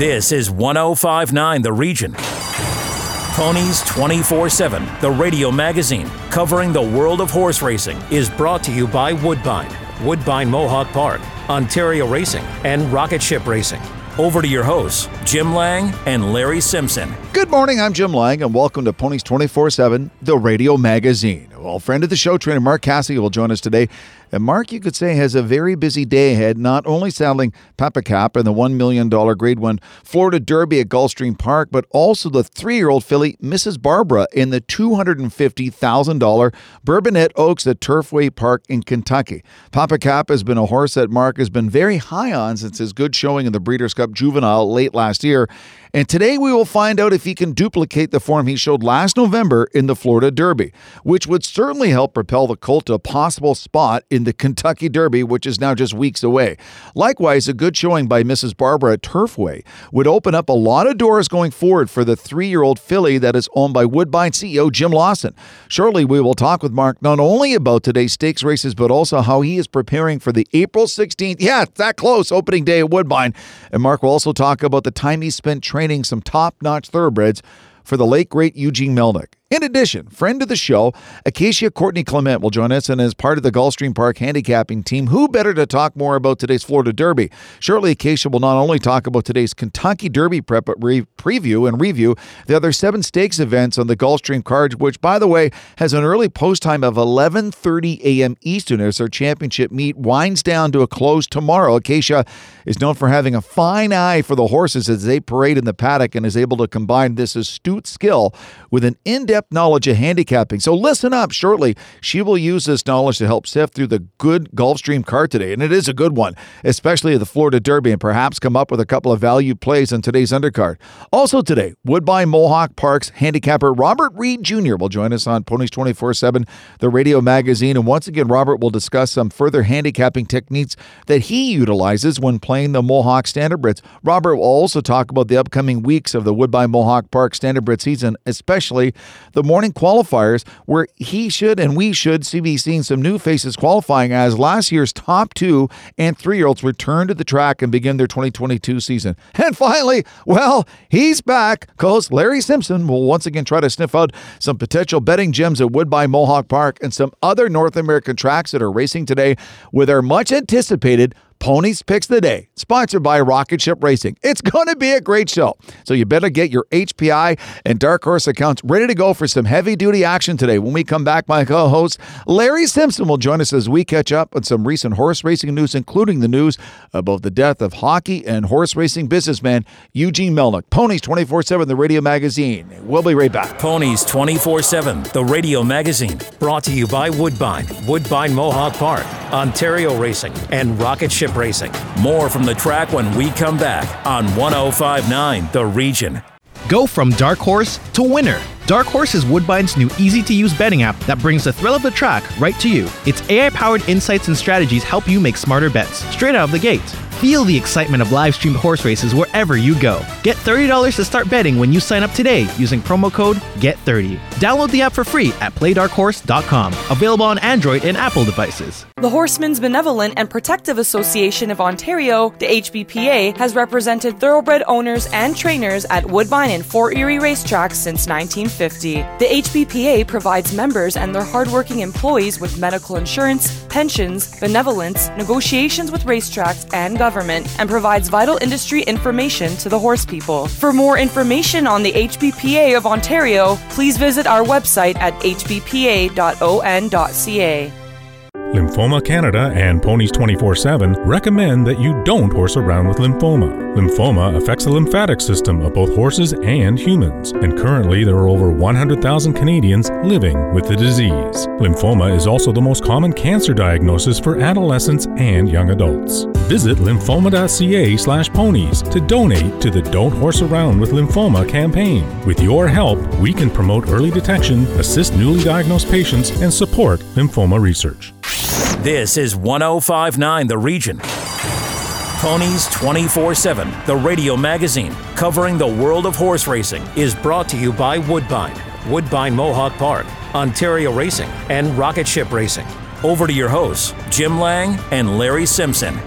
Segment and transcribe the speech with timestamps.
[0.00, 2.14] This is 1059 The Region.
[3.34, 8.72] Ponies 24 7, the radio magazine covering the world of horse racing, is brought to
[8.72, 9.70] you by Woodbine,
[10.02, 13.82] Woodbine Mohawk Park, Ontario Racing, and Rocket Ship Racing.
[14.16, 17.14] Over to your hosts, Jim Lang and Larry Simpson.
[17.34, 21.52] Good morning, I'm Jim Lang, and welcome to Ponies 24 7, the radio magazine.
[21.58, 23.90] Well, friend of the show, trainer Mark Cassidy, will join us today.
[24.32, 28.36] And Mark, you could say, has a very busy day ahead, not only saddling Pappacap
[28.36, 32.76] in the $1 million Grade 1 Florida Derby at Gulfstream Park, but also the three
[32.76, 33.80] year old filly, Mrs.
[33.80, 36.54] Barbara, in the $250,000
[36.84, 39.42] Bourbonette Oaks at Turfway Park in Kentucky.
[39.72, 43.14] Pappacap has been a horse that Mark has been very high on since his good
[43.14, 45.48] showing in the Breeders' Cup Juvenile late last year.
[45.92, 49.16] And today we will find out if he can duplicate the form he showed last
[49.16, 53.56] November in the Florida Derby, which would certainly help propel the colt to a possible
[53.56, 56.56] spot in the Kentucky Derby, which is now just weeks away.
[56.94, 58.56] Likewise, a good showing by Mrs.
[58.56, 62.48] Barbara at Turfway would open up a lot of doors going forward for the three
[62.48, 65.34] year old filly that is owned by Woodbine CEO Jim Lawson.
[65.68, 69.40] Shortly, we will talk with Mark not only about today's stakes races, but also how
[69.40, 73.34] he is preparing for the April 16th, yeah, that close, opening day at Woodbine.
[73.72, 77.42] And Mark will also talk about the time he spent training some top notch thoroughbreds
[77.84, 79.39] for the late great Eugene Melnyk.
[79.50, 80.92] In addition, friend of the show,
[81.26, 85.08] Acacia Courtney Clement will join us and is part of the Gulfstream Park handicapping team.
[85.08, 87.32] Who better to talk more about today's Florida Derby?
[87.58, 91.80] Shortly, Acacia will not only talk about today's Kentucky Derby prep, but re- preview and
[91.80, 92.14] review
[92.46, 96.04] the other seven stakes events on the Gulfstream card, which, by the way, has an
[96.04, 98.36] early post time of 11:30 a.m.
[98.42, 101.74] Eastern as their championship meet winds down to a close tomorrow.
[101.74, 102.24] Acacia
[102.66, 105.74] is known for having a fine eye for the horses as they parade in the
[105.74, 108.32] paddock and is able to combine this astute skill
[108.70, 110.60] with an in-depth depth knowledge of handicapping.
[110.60, 111.32] So listen up.
[111.32, 115.54] Shortly, she will use this knowledge to help sift through the good Gulfstream card today,
[115.54, 118.80] and it is a good one, especially the Florida Derby, and perhaps come up with
[118.80, 120.76] a couple of value plays on today's undercard.
[121.10, 124.76] Also today, Woodbine Mohawk Park's handicapper Robert Reed Jr.
[124.76, 126.44] will join us on Ponies 24 7,
[126.80, 127.78] the radio magazine.
[127.78, 130.76] And once again, Robert will discuss some further handicapping techniques
[131.06, 133.80] that he utilizes when playing the Mohawk Standardbreds.
[134.02, 138.18] Robert will also talk about the upcoming weeks of the Woodbine Mohawk Park Standardbred season,
[138.26, 138.92] especially
[139.32, 143.56] the morning qualifiers, where he should and we should see be seeing some new faces
[143.56, 145.68] qualifying as last year's top two
[145.98, 149.16] and three year olds return to the track and begin their 2022 season.
[149.34, 154.12] And finally, well, he's back because Larry Simpson will once again try to sniff out
[154.38, 158.62] some potential betting gems at Woodbine Mohawk Park and some other North American tracks that
[158.62, 159.36] are racing today
[159.72, 164.18] with our much anticipated Ponies Picks the Day, sponsored by Rocket Ship Racing.
[164.22, 165.56] It's going to be a great show.
[165.84, 169.46] So you better get your HPI and Dark Horse accounts ready to go for some
[169.46, 170.58] heavy duty action today.
[170.58, 174.12] When we come back, my co host Larry Simpson will join us as we catch
[174.12, 176.58] up on some recent horse racing news, including the news
[176.92, 179.64] about the death of hockey and horse racing businessman
[179.94, 180.68] Eugene Melnyk.
[180.68, 182.70] Ponies 24 7, the radio magazine.
[182.82, 183.58] We'll be right back.
[183.58, 189.98] Ponies 24 7, the radio magazine, brought to you by Woodbine, Woodbine Mohawk Park, Ontario
[189.98, 191.72] Racing, and Rocket Ship Racing.
[192.00, 196.22] More from the track when we come back on 1059 The Region.
[196.68, 198.40] Go from dark horse to winner.
[198.70, 201.82] Dark Horse is Woodbine's new easy to use betting app that brings the thrill of
[201.82, 202.88] the track right to you.
[203.04, 206.58] Its AI powered insights and strategies help you make smarter bets straight out of the
[206.60, 206.80] gate.
[207.20, 209.98] Feel the excitement of live streamed horse races wherever you go.
[210.22, 214.16] Get $30 to start betting when you sign up today using promo code GET30.
[214.38, 216.72] Download the app for free at playdarkhorse.com.
[216.90, 218.86] Available on Android and Apple devices.
[218.96, 225.36] The Horsemen's Benevolent and Protective Association of Ontario, the HBPA, has represented thoroughbred owners and
[225.36, 228.59] trainers at Woodbine and Fort Erie racetracks since 1950.
[229.18, 236.04] The HBPA provides members and their hardworking employees with medical insurance, pensions, benevolence, negotiations with
[236.04, 240.46] racetracks and government government and provides vital industry information to the horse people.
[240.46, 246.12] For more information on the HBPA of Ontario, please visit our website at hbpa.on.ca.
[248.54, 253.69] Lymphoma Canada and Ponies 24 7 recommend that you don't horse around with lymphoma.
[253.76, 258.50] Lymphoma affects the lymphatic system of both horses and humans, and currently there are over
[258.50, 261.46] 100,000 Canadians living with the disease.
[261.60, 266.24] Lymphoma is also the most common cancer diagnosis for adolescents and young adults.
[266.48, 272.04] Visit lymphoma.ca/ponies to donate to the Don't Horse Around with Lymphoma campaign.
[272.26, 277.60] With your help, we can promote early detection, assist newly diagnosed patients, and support lymphoma
[277.60, 278.12] research.
[278.82, 281.00] This is 1059 The Region.
[282.20, 287.56] Ponies 24 7, the radio magazine covering the world of horse racing, is brought to
[287.56, 288.54] you by Woodbine,
[288.90, 292.66] Woodbine Mohawk Park, Ontario Racing, and Rocket Ship Racing.
[293.02, 295.98] Over to your hosts, Jim Lang and Larry Simpson.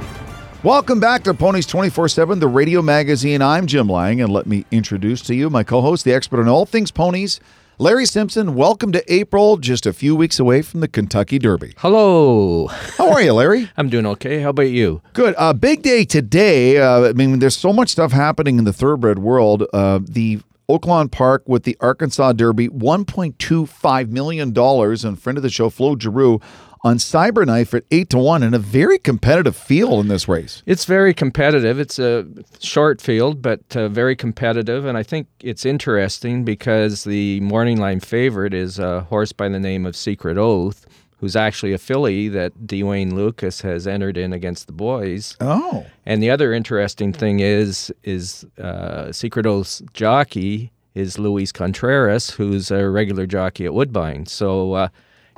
[0.61, 3.41] Welcome back to Ponies 24 7, the radio magazine.
[3.41, 6.47] I'm Jim Lang, and let me introduce to you my co host, the expert on
[6.47, 7.39] all things ponies,
[7.79, 8.53] Larry Simpson.
[8.53, 11.73] Welcome to April, just a few weeks away from the Kentucky Derby.
[11.77, 12.67] Hello.
[12.67, 13.71] How are you, Larry?
[13.77, 14.41] I'm doing okay.
[14.41, 15.01] How about you?
[15.13, 15.33] Good.
[15.37, 16.77] Uh, big day today.
[16.77, 19.63] Uh, I mean, there's so much stuff happening in the thoroughbred world.
[19.73, 24.57] Uh, the Oaklawn Park with the Arkansas Derby, $1.25 million.
[24.57, 26.41] And friend of the show, Flo Geroux,
[26.83, 30.61] on Cyberknife at 8 to 1 in a very competitive field in this race.
[30.65, 31.79] It's very competitive.
[31.79, 32.27] It's a
[32.59, 34.85] short field, but uh, very competitive.
[34.85, 39.59] And I think it's interesting because the morning line favorite is a horse by the
[39.59, 40.85] name of Secret Oath,
[41.19, 42.83] who's actually a filly that D.
[42.83, 45.37] Wayne Lukas has entered in against the boys.
[45.39, 45.85] Oh.
[46.05, 52.71] And the other interesting thing is, is uh, Secret Oath's jockey is Luis Contreras, who's
[52.71, 54.25] a regular jockey at Woodbine.
[54.25, 54.87] So, uh,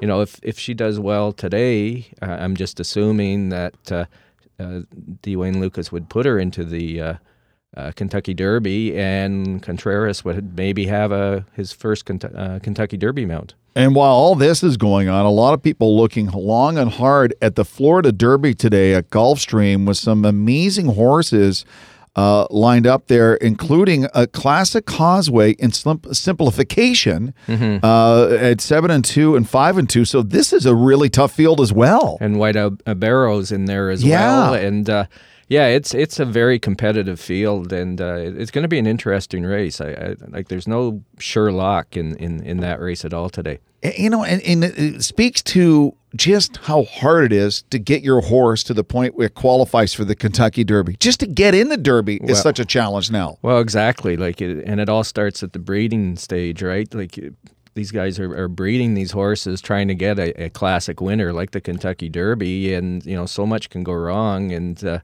[0.01, 4.05] you know, if if she does well today, uh, I'm just assuming that uh,
[4.59, 4.81] uh,
[5.21, 5.35] D.
[5.35, 7.13] Wayne Lukas would put her into the uh,
[7.75, 13.53] uh, Kentucky Derby, and Contreras would maybe have a his first uh, Kentucky Derby mount.
[13.77, 17.35] And while all this is going on, a lot of people looking long and hard
[17.41, 21.65] at the Florida Derby today at Gulfstream with some amazing horses
[22.15, 27.85] uh, lined up there, including a classic causeway in simplification Mm-hmm.
[27.85, 30.05] uh, at seven and two and five and two.
[30.05, 32.17] So this is a really tough field as well.
[32.21, 34.19] and White Abarrio in there as Yeah.
[34.51, 34.53] well.
[34.53, 35.05] And uh,
[35.47, 39.43] yeah, it's it's a very competitive field, and uh, it's going to be an interesting
[39.43, 39.79] race.
[39.79, 40.47] I, I like.
[40.47, 43.59] There's no sure lock in, in, in that race at all today.
[43.97, 48.21] You know, and, and it speaks to just how hard it is to get your
[48.21, 50.95] horse to the point where it qualifies for the Kentucky Derby.
[50.99, 53.37] Just to get in the Derby is such a challenge now.
[53.41, 54.17] Well, exactly.
[54.17, 56.91] Like, it, and it all starts at the breeding stage, right?
[56.93, 57.33] Like, it-
[57.73, 61.51] these guys are, are breeding these horses, trying to get a, a classic winner like
[61.51, 64.99] the Kentucky Derby, and you know, so much can go wrong, and uh,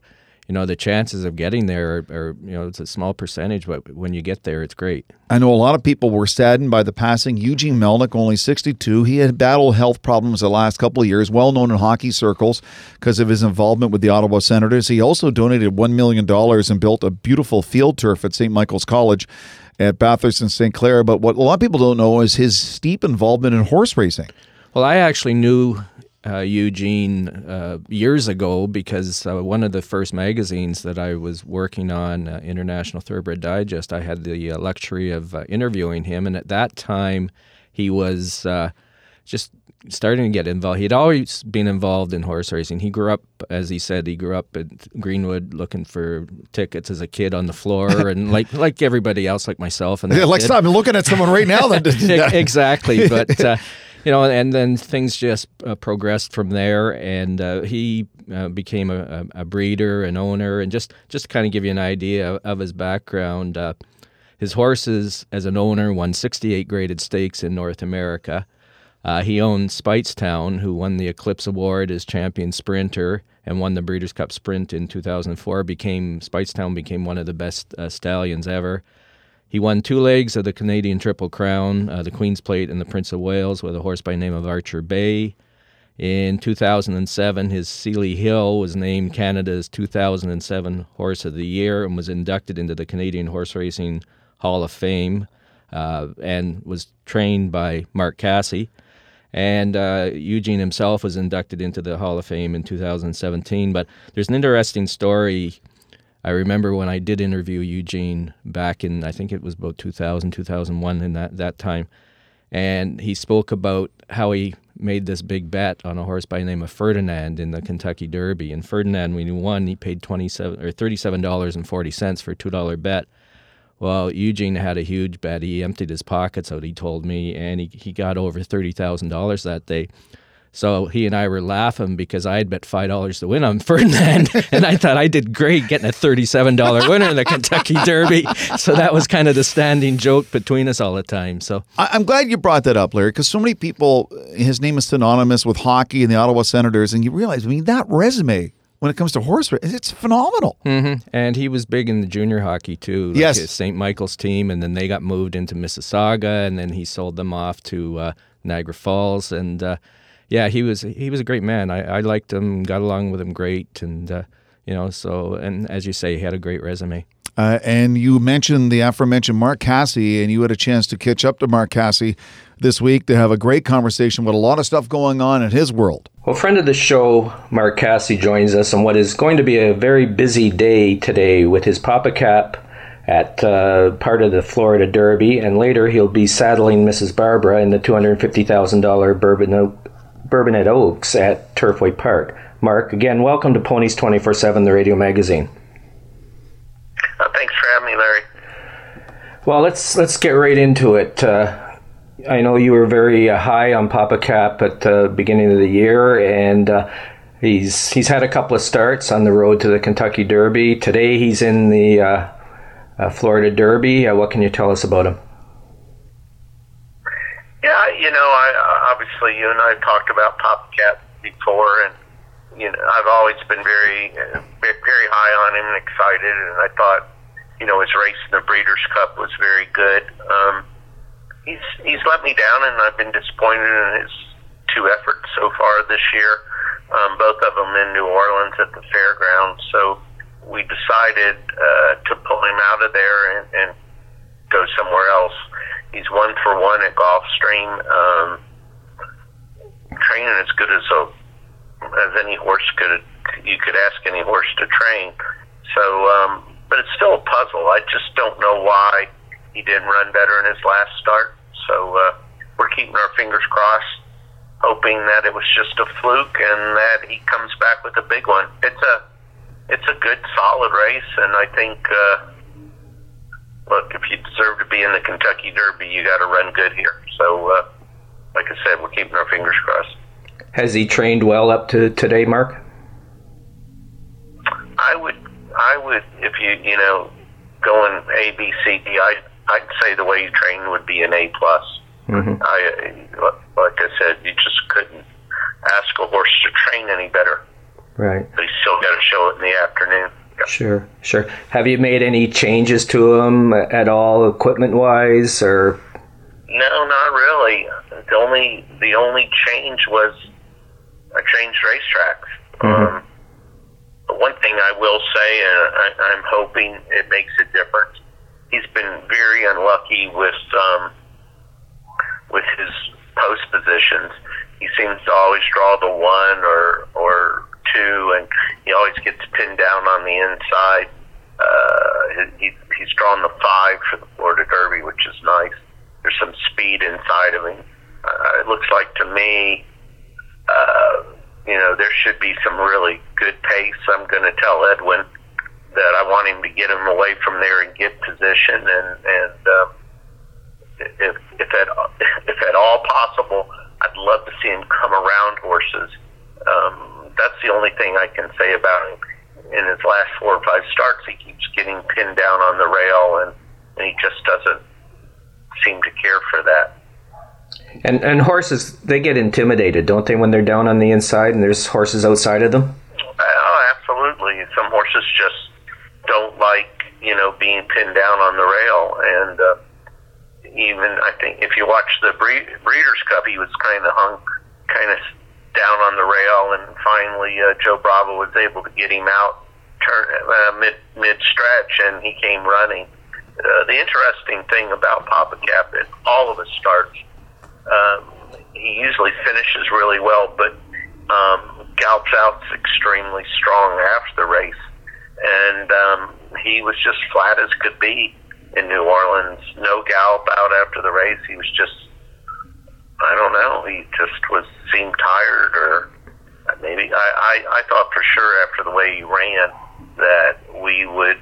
[0.52, 3.66] you know, the chances of getting there are, are, you know, it's a small percentage,
[3.66, 5.10] but when you get there, it's great.
[5.30, 7.38] I know a lot of people were saddened by the passing.
[7.38, 9.04] Eugene Melnyk, only 62.
[9.04, 12.60] He had battled health problems the last couple of years, well known in hockey circles
[13.00, 14.88] because of his involvement with the Ottawa Senators.
[14.88, 18.52] He also donated $1 million and built a beautiful field turf at St.
[18.52, 19.26] Michael's College
[19.78, 20.74] at Bathurst and St.
[20.74, 21.02] Clair.
[21.02, 24.28] But what a lot of people don't know is his steep involvement in horse racing.
[24.74, 25.78] Well, I actually knew
[26.26, 31.44] uh, Eugene uh, years ago because uh, one of the first magazines that I was
[31.44, 36.26] working on, uh, International Thoroughbred Digest, I had the uh, luxury of uh, interviewing him,
[36.26, 37.30] and at that time,
[37.72, 38.70] he was uh,
[39.24, 39.50] just
[39.88, 40.78] starting to get involved.
[40.78, 42.80] He'd always been involved in horse racing.
[42.80, 47.00] He grew up, as he said, he grew up at Greenwood looking for tickets as
[47.00, 50.04] a kid on the floor, and like like everybody else, like myself.
[50.04, 50.46] And that like, kid.
[50.46, 51.86] stop, I'm looking at someone right now that
[52.32, 53.08] exactly.
[53.08, 53.56] But uh,
[54.04, 58.90] you know, and then things just uh, progressed from there, and uh, he uh, became
[58.90, 62.34] a, a, breeder, an owner, and just just to kind of give you an idea
[62.36, 63.56] of his background.
[63.56, 63.74] Uh,
[64.38, 68.44] his horses, as an owner, won 68 graded stakes in North America.
[69.04, 73.82] Uh, he owned Speightstown, who won the Eclipse Award as champion sprinter and won the
[73.82, 75.62] Breeders' Cup Sprint in 2004.
[75.64, 78.82] Became Speightstown became one of the best uh, stallions ever.
[79.52, 82.86] He won two legs of the Canadian Triple Crown, uh, the Queen's Plate and the
[82.86, 85.36] Prince of Wales, with a horse by name of Archer Bay.
[85.98, 92.08] In 2007, his Sealy Hill was named Canada's 2007 Horse of the Year and was
[92.08, 94.02] inducted into the Canadian Horse Racing
[94.38, 95.28] Hall of Fame
[95.70, 98.68] uh, and was trained by Mark Casse.
[99.34, 103.70] And uh, Eugene himself was inducted into the Hall of Fame in 2017.
[103.74, 105.60] But there's an interesting story.
[106.24, 110.30] I remember when I did interview Eugene back in, I think it was about 2000,
[110.30, 111.88] 2001, in that, that time.
[112.50, 116.44] And he spoke about how he made this big bet on a horse by the
[116.44, 118.52] name of Ferdinand in the Kentucky Derby.
[118.52, 123.06] And Ferdinand, when he won, he paid 27 or $37.40 for a $2 bet.
[123.80, 125.42] Well, Eugene had a huge bet.
[125.42, 129.66] He emptied his pockets out, he told me, and he, he got over $30,000 that
[129.66, 129.88] day.
[130.54, 134.28] So he and I were laughing because I had bet $5 to win on Ferdinand,
[134.52, 138.24] and I thought I did great getting a $37 winner in the Kentucky Derby.
[138.58, 141.40] So that was kind of the standing joke between us all the time.
[141.40, 144.76] So I- I'm glad you brought that up, Larry, because so many people, his name
[144.76, 148.52] is synonymous with hockey and the Ottawa Senators, and you realize, I mean, that resume
[148.80, 150.58] when it comes to horse racing, it's phenomenal.
[150.64, 153.12] And he was big in the junior hockey too.
[153.12, 153.50] Like Yes.
[153.50, 153.76] St.
[153.76, 157.62] Michael's team, and then they got moved into Mississauga, and then he sold them off
[157.64, 158.12] to uh,
[158.44, 159.30] Niagara Falls.
[159.30, 159.76] And uh,
[160.32, 161.70] yeah, he was he was a great man.
[161.70, 164.22] I, I liked him, got along with him great, and uh,
[164.64, 167.04] you know, so and as you say, he had a great resume.
[167.36, 171.26] Uh, and you mentioned the aforementioned Mark Casse, and you had a chance to catch
[171.26, 172.14] up to Mark Casse
[172.58, 175.50] this week to have a great conversation with a lot of stuff going on in
[175.50, 176.08] his world.
[176.24, 179.58] Well, friend of the show, Mark Casse, joins us on what is going to be
[179.58, 182.58] a very busy day today with his Pappacap
[183.06, 187.14] at uh, part of the Florida Derby, and later he'll be saddling Mrs.
[187.14, 189.78] Barbara in the $250,000 Bourbon,
[190.32, 192.34] Bourbonette Oaks at Turfway Park.
[192.62, 195.46] Mark, again, welcome to Ponies 24 7, the radio magazine.
[197.20, 198.20] Uh, thanks for having me, Larry.
[199.44, 201.22] Well, let's let's get right into it.
[201.22, 201.76] Uh,
[202.26, 206.18] I know you were very uh, high on Pappacap at the beginning of the year,
[206.18, 206.88] and uh,
[207.42, 210.76] he's he's had a couple of starts on the road to the Kentucky Derby.
[210.76, 212.28] Today he's in the uh,
[212.98, 214.06] uh, Florida Derby.
[214.06, 215.18] what can you tell us about him?
[217.62, 218.81] Yeah, you know, I
[219.22, 221.94] obviously you and I talked about Papa Cap before, and
[222.58, 227.08] you know, I've always been very, very high on him and excited, and I thought,
[227.60, 230.02] you know, his race in the Breeders' Cup was very good.
[230.28, 230.64] Um,
[231.46, 234.12] he's he's let me down, and I've been disappointed in his
[234.74, 236.42] two efforts so far this year.
[236.92, 239.62] Um, both of them in New Orleans at the fairgrounds.
[239.72, 239.96] So
[240.44, 243.70] we decided uh, to pull him out of there and, and
[244.50, 245.32] go somewhere else.
[245.94, 247.80] He's one for one at Gulfstream.
[247.88, 248.40] Um,
[250.12, 251.00] training as good as a
[251.82, 253.00] as any horse could
[253.44, 255.12] you could ask any horse to train.
[255.74, 257.66] So, um, but it's still a puzzle.
[257.68, 259.08] I just don't know why
[259.54, 261.34] he didn't run better in his last start.
[261.66, 262.14] So uh,
[262.58, 263.98] we're keeping our fingers crossed,
[264.60, 268.28] hoping that it was just a fluke and that he comes back with a big
[268.28, 268.46] one.
[268.62, 268.96] It's a
[269.68, 271.78] it's a good, solid race, and I think.
[271.88, 272.16] Uh,
[273.70, 276.72] look, if you deserve to be in the Kentucky Derby, you got to run good
[276.74, 277.00] here.
[277.16, 277.64] So, uh,
[278.34, 279.96] like I said, we're keeping our fingers crossed.
[280.52, 282.62] Has he trained well up to today, Mark?
[284.78, 285.14] I would,
[285.56, 287.10] I would, if you, you know,
[287.62, 289.16] going A, B, C, D, I,
[289.48, 291.62] I'd say the way you train would be an A plus.
[292.08, 292.42] Mm-hmm.
[292.42, 293.06] I,
[293.56, 295.04] like I said, you just couldn't
[295.64, 297.40] ask a horse to train any better.
[297.96, 298.28] Right.
[298.34, 300.10] But he's still got to show it in the afternoon.
[300.46, 301.30] Sure, sure.
[301.50, 305.80] Have you made any changes to him at all, equipment wise, or?
[306.48, 307.66] No, not really.
[308.08, 310.14] The only the only change was
[311.14, 312.30] I changed racetracks.
[312.60, 312.96] Mm-hmm.
[312.96, 313.02] Um,
[314.06, 317.98] but one thing I will say, and I, I'm hoping it makes a difference.
[318.50, 320.92] He's been very unlucky with um,
[322.30, 322.72] with his
[323.16, 324.12] post positions.
[324.60, 328.28] He seems to always draw the one or or two, and
[328.64, 330.88] he always gets pinned down on the inside.
[331.40, 335.56] Uh, he, he's drawn the five for the Florida Derby, which is nice.
[336.02, 337.64] There's some speed inside of him.
[338.04, 339.64] Uh, it looks like to me
[341.46, 343.80] you know, there should be some really good pace.
[343.88, 345.04] I'm going to tell Edwin
[345.74, 349.40] that I want him to get him away from there and get position, and and
[349.48, 349.68] um,
[350.78, 351.68] if if at
[352.28, 353.48] if at all possible,
[353.80, 355.90] I'd love to see him come around horses.
[356.46, 358.98] Um, that's the only thing I can say about him.
[359.52, 363.26] In his last four or five starts, he keeps getting pinned down on the rail,
[363.26, 363.32] and,
[363.76, 364.62] and he just doesn't
[365.64, 366.81] seem to care for that.
[367.84, 371.42] And and horses they get intimidated, don't they, when they're down on the inside and
[371.42, 372.74] there's horses outside of them?
[373.18, 374.44] Oh, absolutely.
[374.54, 375.50] Some horses just
[376.06, 376.68] don't like
[377.00, 379.54] you know being pinned down on the rail, and uh,
[380.54, 384.20] even I think if you watch the Breeders' Cup, he was kind of hung
[384.68, 384.98] kind of
[385.54, 389.44] down on the rail, and finally uh, Joe Bravo was able to get him out
[389.86, 392.86] turn uh, mid mid stretch, and he came running.
[393.32, 396.96] Uh, the interesting thing about Papa Cap at all of his starts
[397.70, 398.12] um,
[398.54, 400.54] he usually finishes really well, but
[401.10, 404.62] um, gallops out extremely strong after the race.
[405.22, 408.14] And um, he was just flat as could be
[408.56, 409.40] in New Orleans.
[409.58, 411.20] No gallop out after the race.
[411.28, 411.74] He was just,
[413.00, 415.90] I don't know, he just was seemed tired or
[416.60, 419.50] maybe I, I, I thought for sure after the way he ran
[419.96, 421.18] that we would,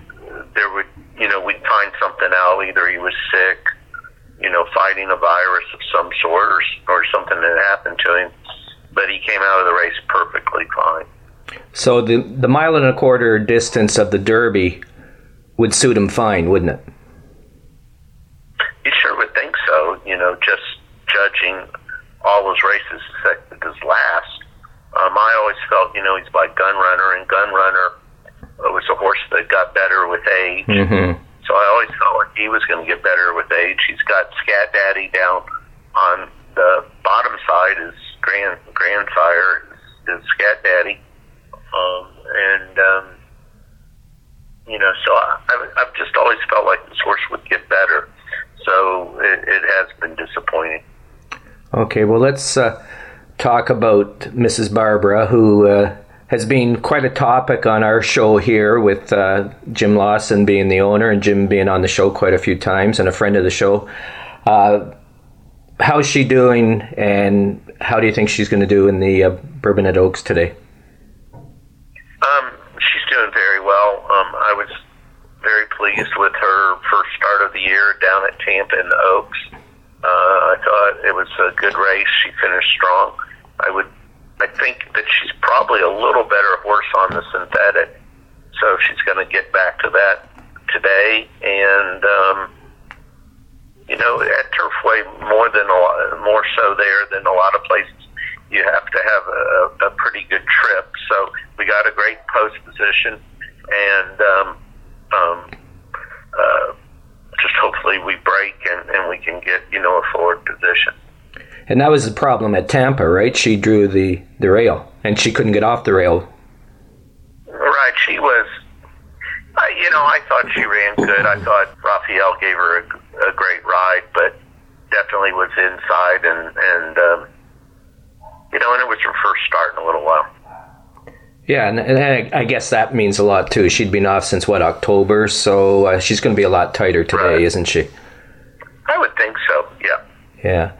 [0.54, 0.86] there would,
[1.18, 2.62] you know, we'd find something out.
[2.66, 3.58] Either he was sick
[4.40, 8.30] you know, fighting a virus of some sort or, or something that happened to him.
[8.92, 11.06] But he came out of the race perfectly fine.
[11.72, 14.82] So the the mile and a quarter distance of the Derby
[15.56, 16.80] would suit him fine, wouldn't it?
[18.84, 20.00] You sure would think so.
[20.06, 20.62] You know, just
[21.06, 21.66] judging
[22.24, 24.44] all those races except his last.
[24.90, 27.88] Um, I always felt, you know, he's like Gunrunner, and Gunrunner
[28.58, 30.66] was a horse that got better with age.
[30.66, 33.78] Mm-hmm so I always felt like he was going to get better with age.
[33.88, 35.42] He's got Scat Daddy down
[35.96, 37.76] on the bottom side.
[37.90, 39.66] His grand grandsire
[40.06, 41.00] is, Scat Daddy,
[41.52, 42.06] um,
[42.54, 43.04] and um,
[44.68, 48.08] you know, so I, I've, I've just always felt like this horse would get better.
[48.64, 50.84] So it, it has been disappointing.
[51.74, 52.80] Okay, well, let's uh,
[53.38, 54.72] talk about Mrs.
[54.72, 55.96] Barbara, who uh,
[56.30, 60.80] has been quite a topic on our show here with uh, Jim Lawson being the
[60.80, 63.42] owner and Jim being on the show quite a few times and a friend of
[63.42, 63.88] the show.
[64.46, 64.94] Uh,
[65.80, 69.30] how's she doing, and how do you think she's going to do in the uh,
[69.60, 70.54] Bourbonette Oaks today?
[71.34, 73.98] Um, she's doing very well.
[74.04, 74.68] Um, I was
[75.42, 79.38] very pleased with her first start of the year down at Tampa in the Oaks.
[79.52, 82.06] Uh, I thought it was a good race.
[82.22, 83.16] She finished strong.
[83.58, 83.86] I would,
[84.42, 88.00] I think that she's probably a little better horse on the synthetic,
[88.60, 90.28] so she's going to get back to that
[90.72, 91.28] today.
[91.42, 92.50] And um,
[93.88, 97.64] you know, at Turfway more than a lot, more so there than a lot of
[97.64, 97.92] places.
[98.50, 100.90] You have to have a, a pretty good trip.
[101.08, 103.20] So we got a great post position,
[103.70, 104.48] and um,
[105.12, 105.50] um,
[106.38, 106.72] uh,
[107.42, 110.94] just hopefully we break and, and we can get you know a forward position.
[111.70, 113.34] And that was the problem at Tampa, right?
[113.36, 116.28] She drew the, the rail, and she couldn't get off the rail.
[117.46, 118.46] Right, she was.
[119.56, 121.24] I, you know, I thought she ran good.
[121.26, 124.36] I thought Raphael gave her a, a great ride, but
[124.90, 127.28] definitely was inside, and and um,
[128.52, 130.26] you know, and it was her first start in a little while.
[131.46, 133.68] Yeah, and, and I guess that means a lot too.
[133.68, 137.02] She'd been off since what October, so uh, she's going to be a lot tighter
[137.04, 137.42] today, Right.
[137.42, 137.88] isn't she?
[138.86, 139.68] I would think so.
[139.82, 140.04] Yeah.
[140.44, 140.72] Yeah.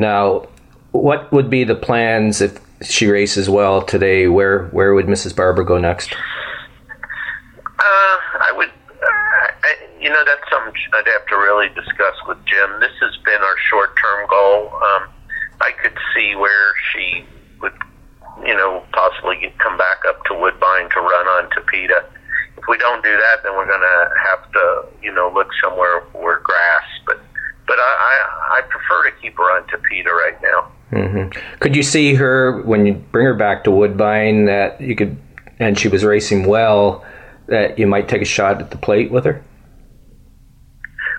[0.00, 0.48] Now,
[0.92, 4.28] what would be the plans if she races well today?
[4.28, 5.36] Where where would Mrs.
[5.36, 6.14] Barbara go next?
[6.14, 12.38] Uh, I would, uh, I, you know, that's something I'd have to really discuss with
[12.46, 12.80] Jim.
[12.80, 14.72] This has been our short-term goal.
[14.72, 15.10] Um,
[15.60, 17.26] I could see where she
[17.60, 17.74] would,
[18.46, 22.06] you know, possibly come back up to Woodbine to run on Tapeta.
[22.56, 26.02] If we don't do that, then we're going to have to, you know, look somewhere
[26.12, 26.84] for grass.
[27.04, 27.20] But,
[27.66, 28.19] but I, I,
[28.50, 30.70] I prefer to keep her on Tapeta right now.
[30.90, 31.28] hmm
[31.60, 35.16] Could you see her when you bring her back to Woodbine that you could,
[35.58, 37.04] and she was racing well,
[37.46, 39.42] that you might take a shot at the plate with her?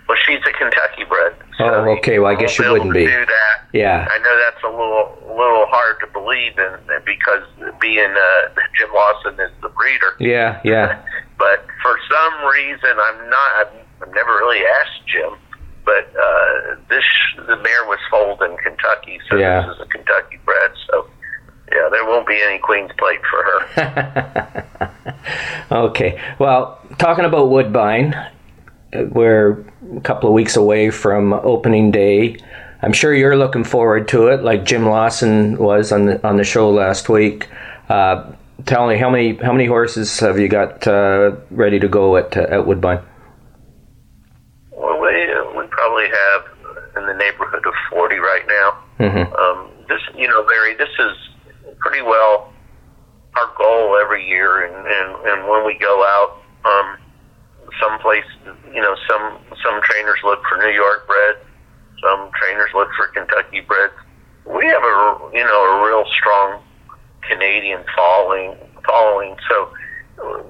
[0.08, 1.34] Well, she's a Kentucky bred.
[1.58, 2.20] So Oh, okay.
[2.20, 3.06] Well, I guess you wouldn't be.
[3.06, 3.62] Do that.
[3.74, 4.08] Yeah.
[4.10, 7.44] I know that's a little little hard to believe, and and because
[7.80, 10.14] being uh, Jim Lawson is the breeder.
[10.20, 11.02] Yeah, yeah.
[11.38, 13.52] But for some reason, I'm not.
[13.58, 15.34] I've, I've never really asked Jim,
[15.86, 17.04] but uh, this
[17.36, 19.68] the mare was foaled in Kentucky, so Yeah.
[19.68, 20.72] this is a Kentucky bred.
[20.90, 21.08] So
[21.72, 24.68] yeah, there won't be any Queen's Plate for her.
[25.72, 26.20] Okay.
[26.38, 28.14] Well, talking about Woodbine,
[29.12, 29.64] we're
[29.96, 32.38] a couple of weeks away from opening day.
[32.82, 36.44] I'm sure you're looking forward to it, like Jim Lawson was on the on the
[36.44, 37.48] show last week.
[37.88, 38.32] Uh,
[38.66, 42.36] tell me how many how many horses have you got uh, ready to go at
[42.36, 43.00] uh, at Woodbine?
[44.72, 45.10] well, we
[45.58, 46.46] we probably have
[46.98, 48.44] in the neighborhood of forty right
[49.02, 49.26] now.
[49.26, 51.18] hmm Um, this, you know, Larry, this is
[51.80, 52.52] pretty well
[53.36, 56.98] our goal every year, and and, and when we go out, um,
[57.82, 58.26] some place,
[58.74, 61.36] you know, some some trainers look for New York bred,
[62.04, 63.92] some trainers look for Kentucky bred.
[64.46, 66.62] We have a you know a real strong
[67.28, 68.56] Canadian following
[68.88, 69.70] following, so
[70.24, 70.44] uh,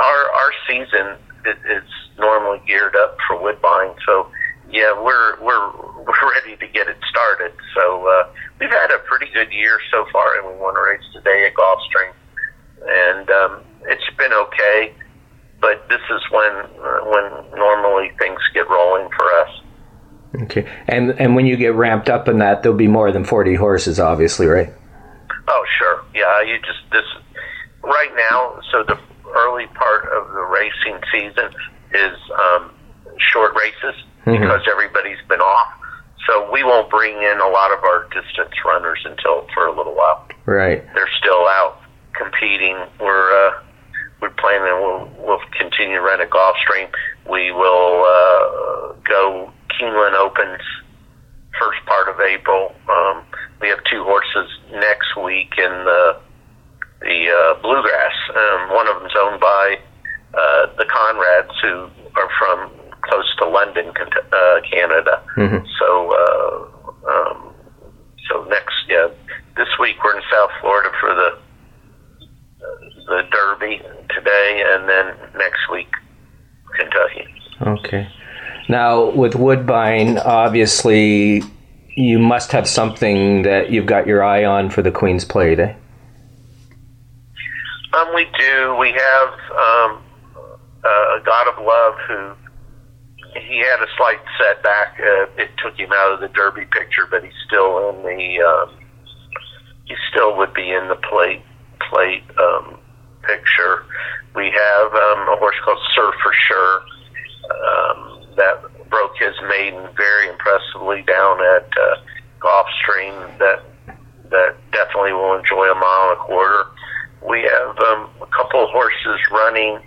[0.00, 1.82] our our season is,
[2.18, 3.94] normally geared up for Woodbine.
[4.06, 4.28] So
[4.72, 5.70] yeah, we're we're
[6.02, 7.52] we're ready to get it started.
[7.74, 11.04] So uh, we've had a pretty good year so far, and we won a race
[11.12, 12.12] today at Gulfstream,
[12.88, 14.94] and um, it's been okay.
[15.60, 19.60] But this is when uh, when normally things get rolling for us.
[20.42, 20.68] Okay.
[20.88, 24.00] And and when you get ramped up in that, there'll be more than 40 horses,
[24.00, 24.72] obviously, right?
[25.46, 26.02] Oh, sure.
[26.14, 27.04] Yeah, you just this
[27.82, 28.58] right now.
[28.72, 28.98] So the
[29.36, 31.52] early part of the racing season
[31.92, 32.70] is um,
[33.18, 35.72] short races because everybody's been off.
[36.26, 39.94] So we won't bring in a lot of our distance runners until for a little
[39.94, 40.26] while.
[40.46, 40.84] Right.
[40.94, 41.80] They're still out
[42.14, 42.76] competing.
[43.00, 43.62] We're uh,
[44.20, 44.78] we're planning.
[44.80, 46.88] We'll we'll continue to run a Gulfstream.
[47.28, 50.62] We will uh, go Keeneland Opens
[51.58, 52.74] first part of April.
[52.88, 53.24] Um,
[53.60, 56.20] we have two horses next week in the
[57.00, 58.14] the uh, bluegrass.
[58.30, 59.78] Um, one of them's owned by
[60.34, 62.70] uh, the Conrads, who are from
[63.02, 63.92] close to London,
[64.32, 65.20] uh, Canada.
[65.36, 65.66] Mhm.
[65.78, 67.54] So, uh, um,
[68.28, 69.08] so next, yeah,
[69.56, 71.38] this week we're in South Florida for the
[73.08, 73.82] the Derby
[74.14, 75.88] today, and then next week
[76.76, 77.26] Kentucky.
[77.60, 78.08] Okay.
[78.68, 81.42] Now, with Woodbine, obviously,
[81.96, 85.74] you must have something that you've got your eye on for the Queen's Plate, eh?
[87.92, 88.76] Um, we do.
[88.78, 90.02] We have um,
[90.84, 92.30] uh, God of Love, who
[93.34, 95.00] he had a slight setback.
[95.00, 98.42] Uh, it took him out of the Derby picture, but he's still in the.
[98.42, 98.76] Um,
[99.84, 101.42] he still would be in the plate
[101.90, 102.78] plate um,
[103.22, 103.84] picture.
[104.34, 106.80] We have um, a horse called Sir for Sure
[107.50, 111.96] um, that broke his maiden very impressively down at uh,
[112.40, 113.38] Gulfstream.
[113.38, 113.62] That
[114.30, 116.64] that definitely will enjoy a mile and a quarter.
[117.28, 119.78] We have um, a couple of horses running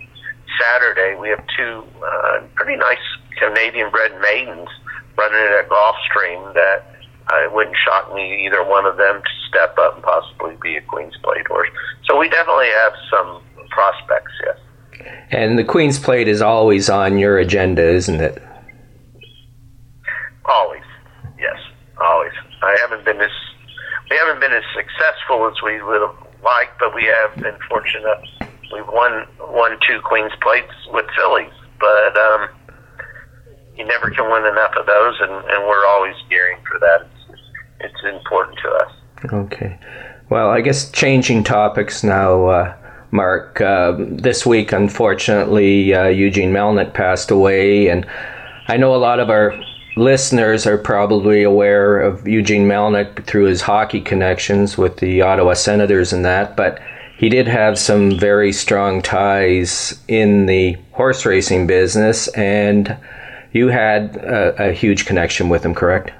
[0.60, 1.18] Saturday.
[1.18, 2.98] We have two uh, pretty nice
[3.38, 4.68] Canadian bred maidens
[5.16, 6.96] running it at Gulfstream that
[7.32, 10.76] uh, it wouldn't shock me either one of them to step up and possibly be
[10.76, 11.68] a Queen's Plate horse.
[12.04, 14.58] So we definitely have some prospects, yes.
[15.30, 18.42] And the Queen's Plate is always on your agenda, isn't it?
[20.44, 20.84] Always,
[21.38, 21.58] yes,
[22.00, 22.32] always.
[22.62, 23.30] I haven't been as
[24.08, 28.18] we haven't been as successful as we would have liked, but we have been fortunate.
[28.72, 32.48] We've won won two Queen's Plates with fillies, but um,
[33.76, 37.06] you never can win enough of those, and, and we're always gearing for that.
[37.30, 37.40] It's,
[37.80, 38.92] it's important to us.
[39.32, 39.78] Okay.
[40.28, 42.74] Well, I guess changing topics now, uh,
[43.10, 43.60] Mark.
[43.60, 48.06] Uh, this week, unfortunately, uh, Eugene Melnyk passed away, and
[48.68, 49.54] I know a lot of our
[49.96, 56.12] listeners are probably aware of Eugene Melnyk through his hockey connections with the Ottawa Senators
[56.12, 56.80] and that, but
[57.18, 62.96] he did have some very strong ties in the horse racing business, and
[63.56, 66.12] you had a, a huge connection with him, correct?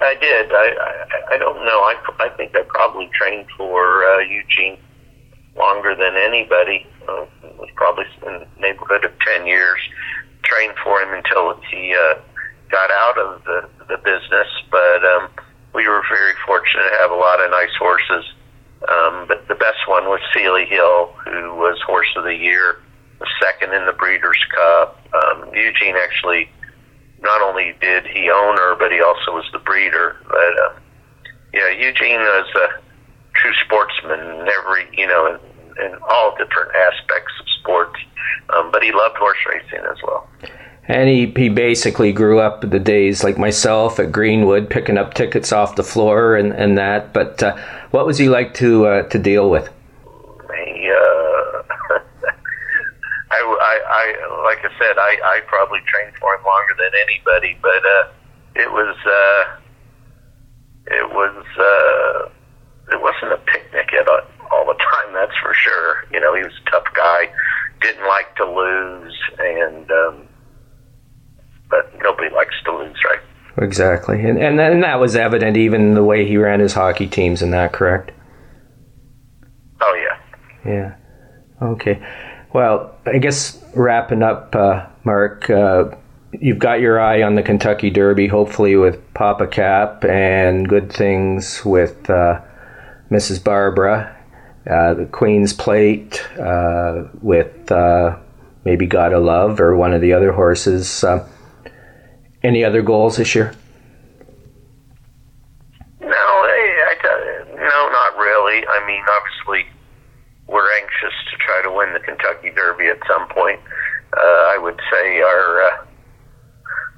[0.00, 0.50] I did.
[0.50, 1.80] I, I I don't know.
[1.80, 4.78] I I think I probably trained for uh, Eugene
[5.56, 6.86] longer than anybody.
[7.08, 7.26] Uh,
[7.58, 9.78] was probably in the neighborhood of ten years.
[10.42, 12.14] Trained for him until he uh,
[12.70, 14.48] got out of the the business.
[14.70, 15.28] But um,
[15.74, 18.24] we were very fortunate to have a lot of nice horses.
[18.88, 22.80] Um, but the best one was Sealy Hill, who was Horse of the Year,
[23.40, 25.01] second in the Breeders' Cup.
[25.14, 26.48] Um, Eugene actually
[27.20, 30.16] not only did he own her, but he also was the breeder.
[30.28, 30.72] But uh,
[31.54, 32.80] yeah, Eugene was a
[33.34, 38.00] true sportsman in every, you know, in, in all different aspects of sports.
[38.50, 40.28] Um, but he loved horse racing as well.
[40.88, 45.52] And he, he basically grew up the days like myself at Greenwood, picking up tickets
[45.52, 47.12] off the floor and, and that.
[47.12, 47.56] But uh,
[47.92, 49.70] what was he like to uh, to deal with?
[50.66, 51.62] He, uh,
[53.30, 57.58] I, I, I, like I said, I, I probably trained for him longer than anybody,
[57.62, 58.04] but uh,
[58.54, 59.56] it was, uh,
[60.86, 64.20] it was, uh, it wasn't a picnic at all,
[64.50, 65.14] all the time.
[65.14, 66.04] That's for sure.
[66.12, 67.30] You know, he was a tough guy,
[67.80, 70.28] didn't like to lose, and um,
[71.70, 73.20] but nobody likes to lose, right?
[73.58, 77.06] Exactly, and and and that was evident even in the way he ran his hockey
[77.06, 78.12] teams, and that correct?
[79.80, 80.06] Oh
[80.64, 80.72] yeah.
[80.72, 80.94] Yeah.
[81.60, 82.00] Okay.
[82.52, 85.84] Well, I guess wrapping up, uh, Mark, uh,
[86.32, 92.10] you've got your eye on the Kentucky Derby, hopefully with Pappacap and good things with
[92.10, 92.42] uh,
[93.10, 93.42] Mrs.
[93.42, 94.14] Barbara,
[94.70, 98.18] uh, the Queen's Plate uh, with uh,
[98.64, 101.02] maybe Gotta Love or one of the other horses.
[102.42, 103.54] any other goals this year?
[106.02, 108.66] No, I, I, no, not really.
[108.66, 109.72] I mean, obviously
[110.48, 113.60] we're anxious to try to win the Kentucky Derby at some point.
[114.16, 115.84] Uh, I would say our, uh,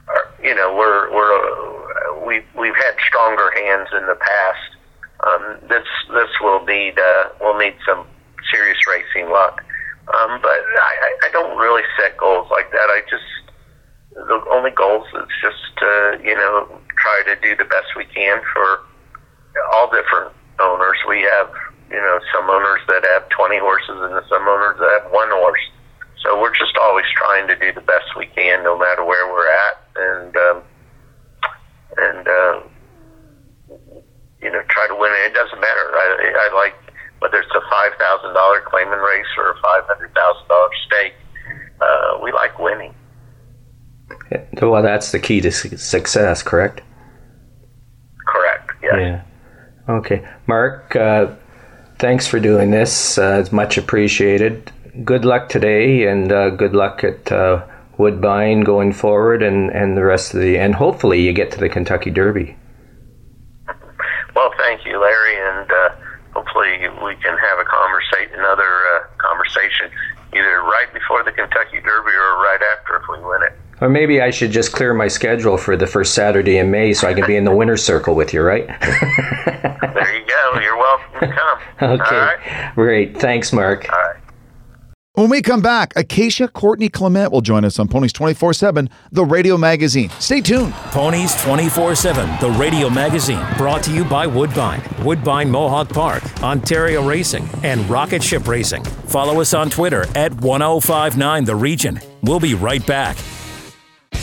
[0.08, 4.70] our you know, we're we're uh, we we've had stronger hands in the past.
[5.26, 8.06] Um, this this will need uh, will need some
[8.52, 9.62] serious racing luck.
[10.04, 12.88] Um, but I, I don't really set goals like that.
[12.90, 13.24] I just
[14.12, 18.40] the only goals is just to you know try to do the best we can
[18.52, 18.80] for
[19.72, 20.98] all different owners.
[21.08, 21.50] We have
[21.90, 25.60] you know, some owners that have 20 horses and some owners that have one horse.
[26.22, 29.48] So we're just always trying to do the best we can, no matter where we're
[29.48, 30.62] at, and um,
[31.98, 32.60] and uh,
[34.40, 35.32] you know, try to win it.
[35.32, 35.84] It doesn't matter.
[35.92, 36.74] I, I like
[37.18, 41.14] whether it's a five thousand dollar claiming race or a five hundred thousand dollar stake.
[41.80, 42.94] Uh, we like winning.
[44.60, 46.80] Well, that's the key to success, correct?
[48.26, 48.70] Correct.
[48.82, 48.94] Yes.
[48.96, 49.22] Yeah.
[49.94, 50.96] Okay, Mark.
[50.96, 51.34] Uh,
[52.04, 53.16] thanks for doing this.
[53.16, 54.70] Uh, it's much appreciated.
[55.04, 57.64] Good luck today, and uh, good luck at uh,
[57.96, 60.58] Woodbine going forward, and, and the rest of the.
[60.58, 62.58] And hopefully, you get to the Kentucky Derby.
[64.36, 65.88] Well, thank you, Larry, and uh,
[66.34, 69.88] hopefully we can have a conversation, another uh, conversation,
[70.34, 73.56] either right before the Kentucky Derby or right after if we win it.
[73.84, 77.06] Or maybe I should just clear my schedule for the first Saturday in May so
[77.06, 78.66] I can be in the winter circle with you, right?
[78.80, 80.58] there you go.
[80.58, 81.60] You're welcome to come.
[82.00, 82.70] okay.
[82.76, 83.18] Great.
[83.18, 83.86] Thanks, Mark.
[83.92, 84.16] All right.
[85.12, 89.22] When we come back, Acacia Courtney Clement will join us on Ponies 24 7, the
[89.22, 90.08] radio magazine.
[90.18, 90.72] Stay tuned.
[90.72, 97.06] Ponies 24 7, the radio magazine, brought to you by Woodbine, Woodbine Mohawk Park, Ontario
[97.06, 98.82] Racing, and Rocket Ship Racing.
[98.82, 102.00] Follow us on Twitter at 1059 The Region.
[102.22, 103.18] We'll be right back.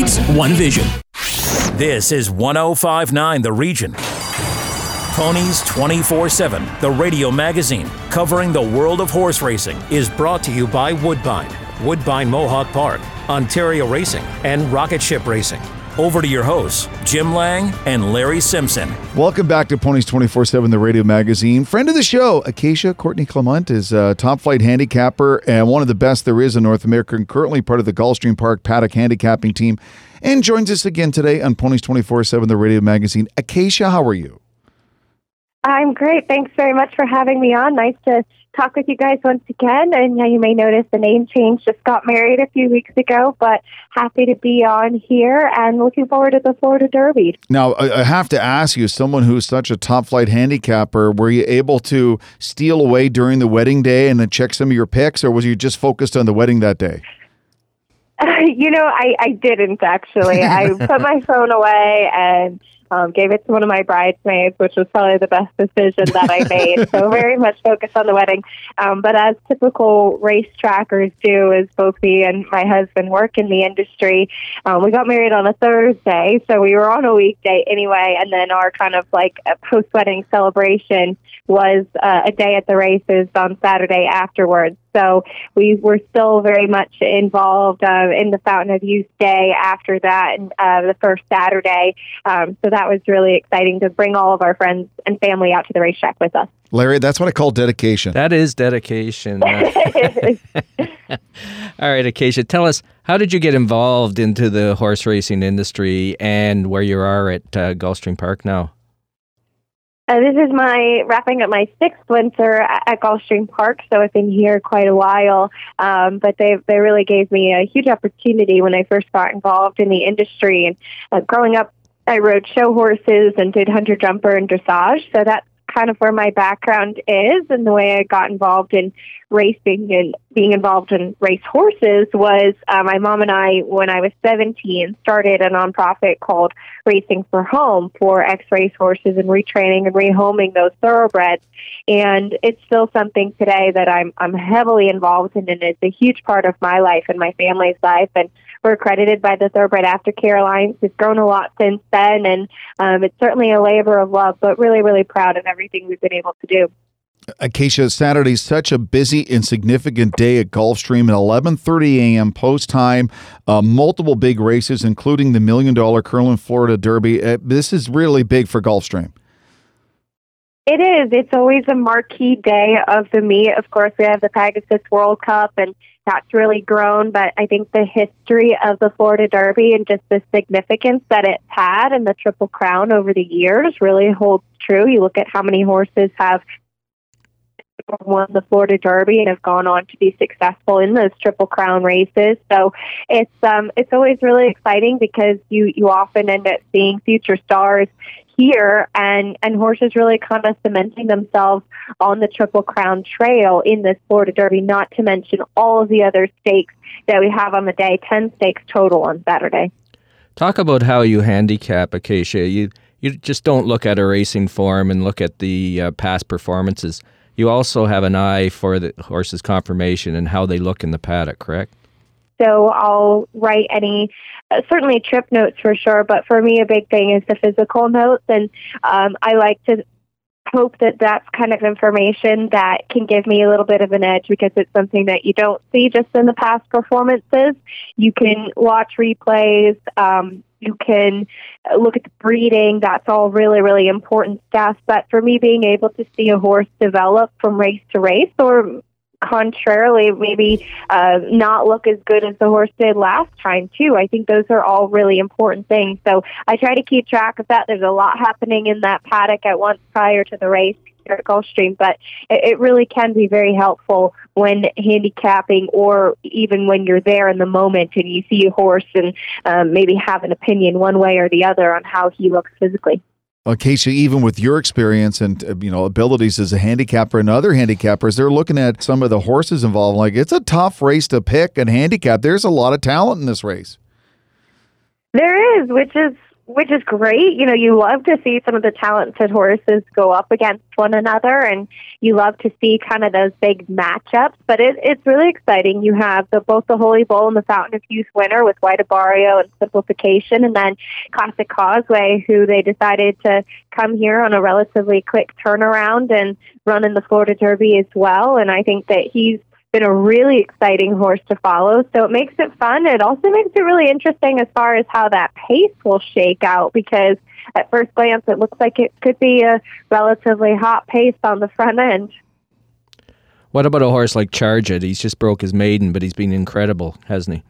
[0.00, 0.86] one vision.
[1.76, 3.92] This is 1059 The Region.
[5.12, 10.52] Ponies 24 7, the radio magazine covering the world of horse racing, is brought to
[10.52, 15.60] you by Woodbine, Woodbine Mohawk Park, Ontario Racing, and Rocket Ship Racing.
[15.98, 18.94] Over to your hosts, Jim Lang and Larry Simpson.
[19.16, 21.64] Welcome back to Ponies 24 7, the radio magazine.
[21.64, 25.88] Friend of the show, Acacia Courtney Clement is a top flight handicapper and one of
[25.88, 28.94] the best there is in North America, and currently part of the Gulfstream Park Paddock
[28.94, 29.78] handicapping team,
[30.22, 33.26] and joins us again today on Ponies 24 7, the radio magazine.
[33.36, 34.40] Acacia, how are you?
[35.64, 36.28] I'm great.
[36.28, 37.74] Thanks very much for having me on.
[37.74, 38.24] Nice to
[38.56, 39.92] talk with you guys once again.
[39.94, 41.64] And yeah, you may notice the name change.
[41.64, 46.06] Just got married a few weeks ago, but happy to be on here and looking
[46.06, 47.38] forward to the Florida Derby.
[47.48, 51.44] Now, I have to ask you, someone who's such a top flight handicapper, were you
[51.46, 55.22] able to steal away during the wedding day and then check some of your picks,
[55.24, 57.02] or was you just focused on the wedding that day?
[58.40, 60.42] you know, I, I didn't actually.
[60.42, 64.74] I put my phone away and um, gave it to one of my bridesmaids, which
[64.76, 66.88] was probably the best decision that I made.
[66.90, 68.42] so very much focused on the wedding.
[68.78, 73.48] Um, but as typical race trackers do, as both me and my husband work in
[73.48, 74.28] the industry,
[74.64, 78.16] um, we got married on a Thursday, so we were on a weekday anyway.
[78.18, 82.76] And then our kind of like post wedding celebration was uh, a day at the
[82.76, 84.76] races on Saturday afterwards.
[84.94, 85.24] So
[85.54, 90.36] we were still very much involved uh, in the Fountain of Youth Day after that,
[90.38, 91.94] and uh, the first Saturday.
[92.24, 95.66] Um, so that was really exciting to bring all of our friends and family out
[95.66, 96.48] to the racetrack with us.
[96.72, 98.12] Larry, that's what I call dedication.
[98.12, 99.42] That is dedication.
[101.80, 106.16] All right, Acacia, tell us how did you get involved into the horse racing industry
[106.20, 108.72] and where you are at uh, Gulfstream Park now?
[110.10, 114.28] Uh, this is my wrapping up my sixth winter at, Gulfstream Park, so I've been
[114.28, 115.52] here quite a while.
[115.78, 119.78] Um, but they they really gave me a huge opportunity when I first got involved
[119.78, 120.66] in the industry.
[120.66, 120.76] And
[121.12, 121.72] uh, growing up,
[122.08, 126.12] I rode show horses and did hunter jumper and dressage, so that's kind of where
[126.12, 128.92] my background is and the way I got involved in
[129.30, 134.00] racing and being involved in race horses was uh, my mom and I, when I
[134.00, 136.52] was 17, started a nonprofit called
[136.84, 141.44] Racing for Home for ex race horses and retraining and rehoming those thoroughbreds.
[141.86, 146.22] And it's still something today that I'm I'm heavily involved in, and it's a huge
[146.24, 148.10] part of my life and my family's life.
[148.14, 148.30] And
[148.62, 150.76] we're accredited by the Thoroughbred Aftercare Alliance.
[150.82, 154.58] It's grown a lot since then, and um, it's certainly a labor of love, but
[154.58, 156.68] really, really proud of everything we've been able to do.
[157.38, 162.32] Acacia, Saturday's such a busy and significant day at Gulfstream at 11:30 a.m.
[162.32, 163.10] post time.
[163.46, 167.22] Uh, multiple big races, including the Million Dollar Curlin Florida Derby.
[167.22, 169.12] Uh, this is really big for Gulfstream.
[170.72, 171.08] It is.
[171.10, 173.52] It's always a marquee day of the meet.
[173.58, 175.74] Of course, we have the Pegasus World Cup, and
[176.06, 177.10] that's really grown.
[177.10, 181.42] But I think the history of the Florida Derby and just the significance that it's
[181.48, 184.88] had and the Triple Crown over the years really holds true.
[184.88, 186.42] You look at how many horses have
[188.04, 191.82] won the Florida Derby and have gone on to be successful in those Triple Crown
[191.82, 192.36] races.
[192.52, 192.72] So
[193.08, 197.88] it's um it's always really exciting because you you often end up seeing future stars
[198.40, 201.64] here, and and horses really kind of cementing themselves
[202.00, 204.60] on the Triple Crown Trail in this Florida Derby.
[204.60, 206.74] Not to mention all of the other stakes
[207.06, 207.98] that we have on the day.
[208.08, 209.70] Ten stakes total on Saturday.
[210.36, 212.46] Talk about how you handicap Acacia.
[212.46, 216.28] You you just don't look at a racing form and look at the uh, past
[216.28, 217.02] performances.
[217.36, 220.98] You also have an eye for the horse's conformation and how they look in the
[220.98, 221.74] paddock, correct?
[222.40, 224.10] So I'll write any,
[224.50, 227.88] uh, certainly trip notes for sure, but for me, a big thing is the physical
[227.88, 228.24] notes.
[228.28, 228.50] And
[228.82, 229.84] um, I like to
[230.52, 234.02] hope that that's kind of information that can give me a little bit of an
[234.02, 237.54] edge because it's something that you don't see just in the past performances.
[237.96, 239.78] You can watch replays.
[239.96, 241.26] Um, you can
[241.78, 242.80] look at the breeding.
[242.80, 244.76] That's all really, really important stuff.
[244.86, 248.82] But for me, being able to see a horse develop from race to race or
[249.20, 253.96] contrarily maybe uh, not look as good as the horse did last time too.
[253.96, 255.98] I think those are all really important things.
[256.06, 257.66] So i try to keep track of that.
[257.66, 261.24] There's a lot happening in that paddock at once prior to the race here at
[261.24, 261.96] gulfstream but
[262.28, 267.38] it, it really can be very helpful when handicapping or even when you're there in
[267.38, 269.14] the moment and you see a horse and
[269.46, 273.02] um, maybe have an opinion one way or the other on how he looks physically
[273.46, 277.52] Acacia, even with your experience and uh, you know abilities as a handicapper and other
[277.52, 279.96] handicappers, they're looking at some of the horses involved.
[279.96, 282.20] Like it's a tough race to pick and handicap.
[282.20, 283.78] There's a lot of talent in this race.
[285.14, 286.14] There is, which is
[286.54, 287.34] which is great.
[287.34, 290.94] You know, you love to see some of the talented horses go up against one
[290.94, 291.68] another, and
[292.00, 294.34] you love to see kind of those big matchups.
[294.46, 295.82] But it, it's really exciting.
[295.82, 298.80] You have the, both the Holy Bull and the Fountain of Youth winner with White
[298.80, 300.76] Abarrio and Simplification, and then
[301.12, 306.84] Classic Causeway, who they decided to come here on a relatively quick turnaround and run
[306.84, 308.36] in the Florida Derby as well.
[308.36, 309.40] And I think that he's
[309.72, 311.84] been a really exciting horse to follow.
[311.94, 312.86] So it makes it fun.
[312.86, 316.72] It also makes it really interesting as far as how that pace will shake out
[316.72, 317.16] because
[317.54, 321.48] at first glance it looks like it could be a relatively hot pace on the
[321.48, 322.10] front end.
[323.52, 324.82] What about a horse like Charge It?
[324.82, 327.42] He's just broke his maiden, but he's been incredible, hasn't he?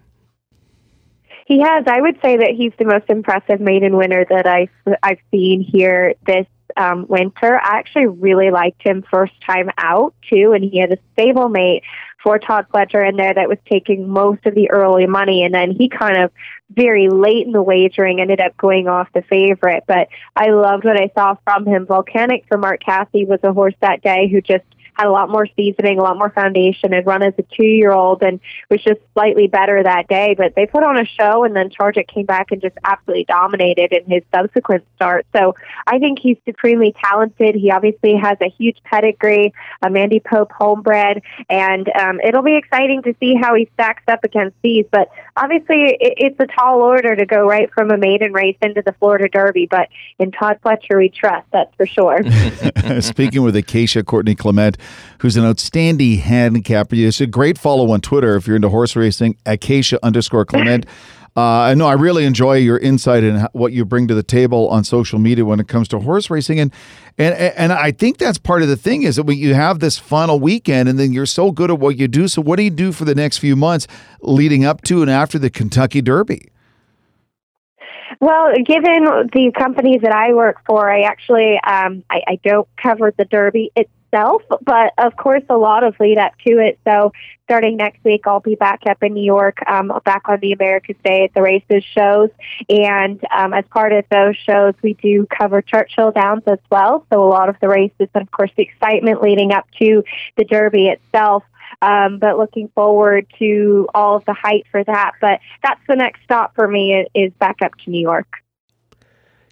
[1.47, 1.85] He has.
[1.87, 4.71] I would say that he's the most impressive maiden winner that I've
[5.03, 7.59] I've seen here this um, winter.
[7.61, 11.83] I actually really liked him first time out too, and he had a stablemate
[12.23, 15.71] for Todd Pletcher in there that was taking most of the early money, and then
[15.71, 16.31] he kind of
[16.71, 19.85] very late in the wagering ended up going off the favorite.
[19.87, 21.87] But I loved what I saw from him.
[21.87, 25.47] Volcanic for Mark Casse was a horse that day who just had a lot more
[25.57, 29.01] seasoning, a lot more foundation, had run as a two year old and was just
[29.15, 30.35] slightly better that day.
[30.37, 33.25] But they put on a show and then Charge It came back and just absolutely
[33.25, 35.27] dominated in his subsequent start.
[35.35, 35.55] So
[35.87, 37.55] I think he's supremely talented.
[37.55, 43.03] He obviously has a huge pedigree, a Mandy Pope homebred, and um, it'll be exciting
[43.03, 44.87] to see how he stacks up against these.
[44.91, 48.83] But obviously, it, it's a tall order to go right from a maiden race into
[48.85, 49.67] the Florida Derby.
[49.67, 52.21] But in Todd Pletcher, we trust, that's for sure.
[53.01, 54.77] Speaking with Acacia Courtney Clement,
[55.19, 56.95] who's an outstanding handicapper.
[56.97, 60.87] It's a great follow on Twitter if you're into horse racing, Acacia underscore Clement.
[61.37, 64.69] Uh, I know I really enjoy your insight and what you bring to the table
[64.69, 66.73] on social media when it comes to horse racing, and
[67.19, 69.97] and and I think that's part of the thing is that when you have this
[69.97, 72.27] final weekend, and then you're so good at what you do.
[72.27, 73.87] So what do you do for the next few months
[74.23, 76.51] leading up to and after the Kentucky Derby?
[78.19, 83.15] Well, given the companies that I work for, I actually um, I, I don't cover
[83.17, 83.71] the Derby
[84.11, 86.79] but of course a lot of lead up to it.
[86.85, 87.13] So
[87.45, 90.97] starting next week, I'll be back up in New York, um, back on the America's
[91.05, 92.31] Day at the races shows,
[92.69, 97.07] and um, as part of those shows, we do cover Churchill Downs as well.
[97.13, 100.03] So a lot of the races, and of course the excitement leading up to
[100.37, 101.45] the Derby itself.
[101.83, 105.13] Um, but looking forward to all of the hype for that.
[105.21, 108.27] But that's the next stop for me is back up to New York.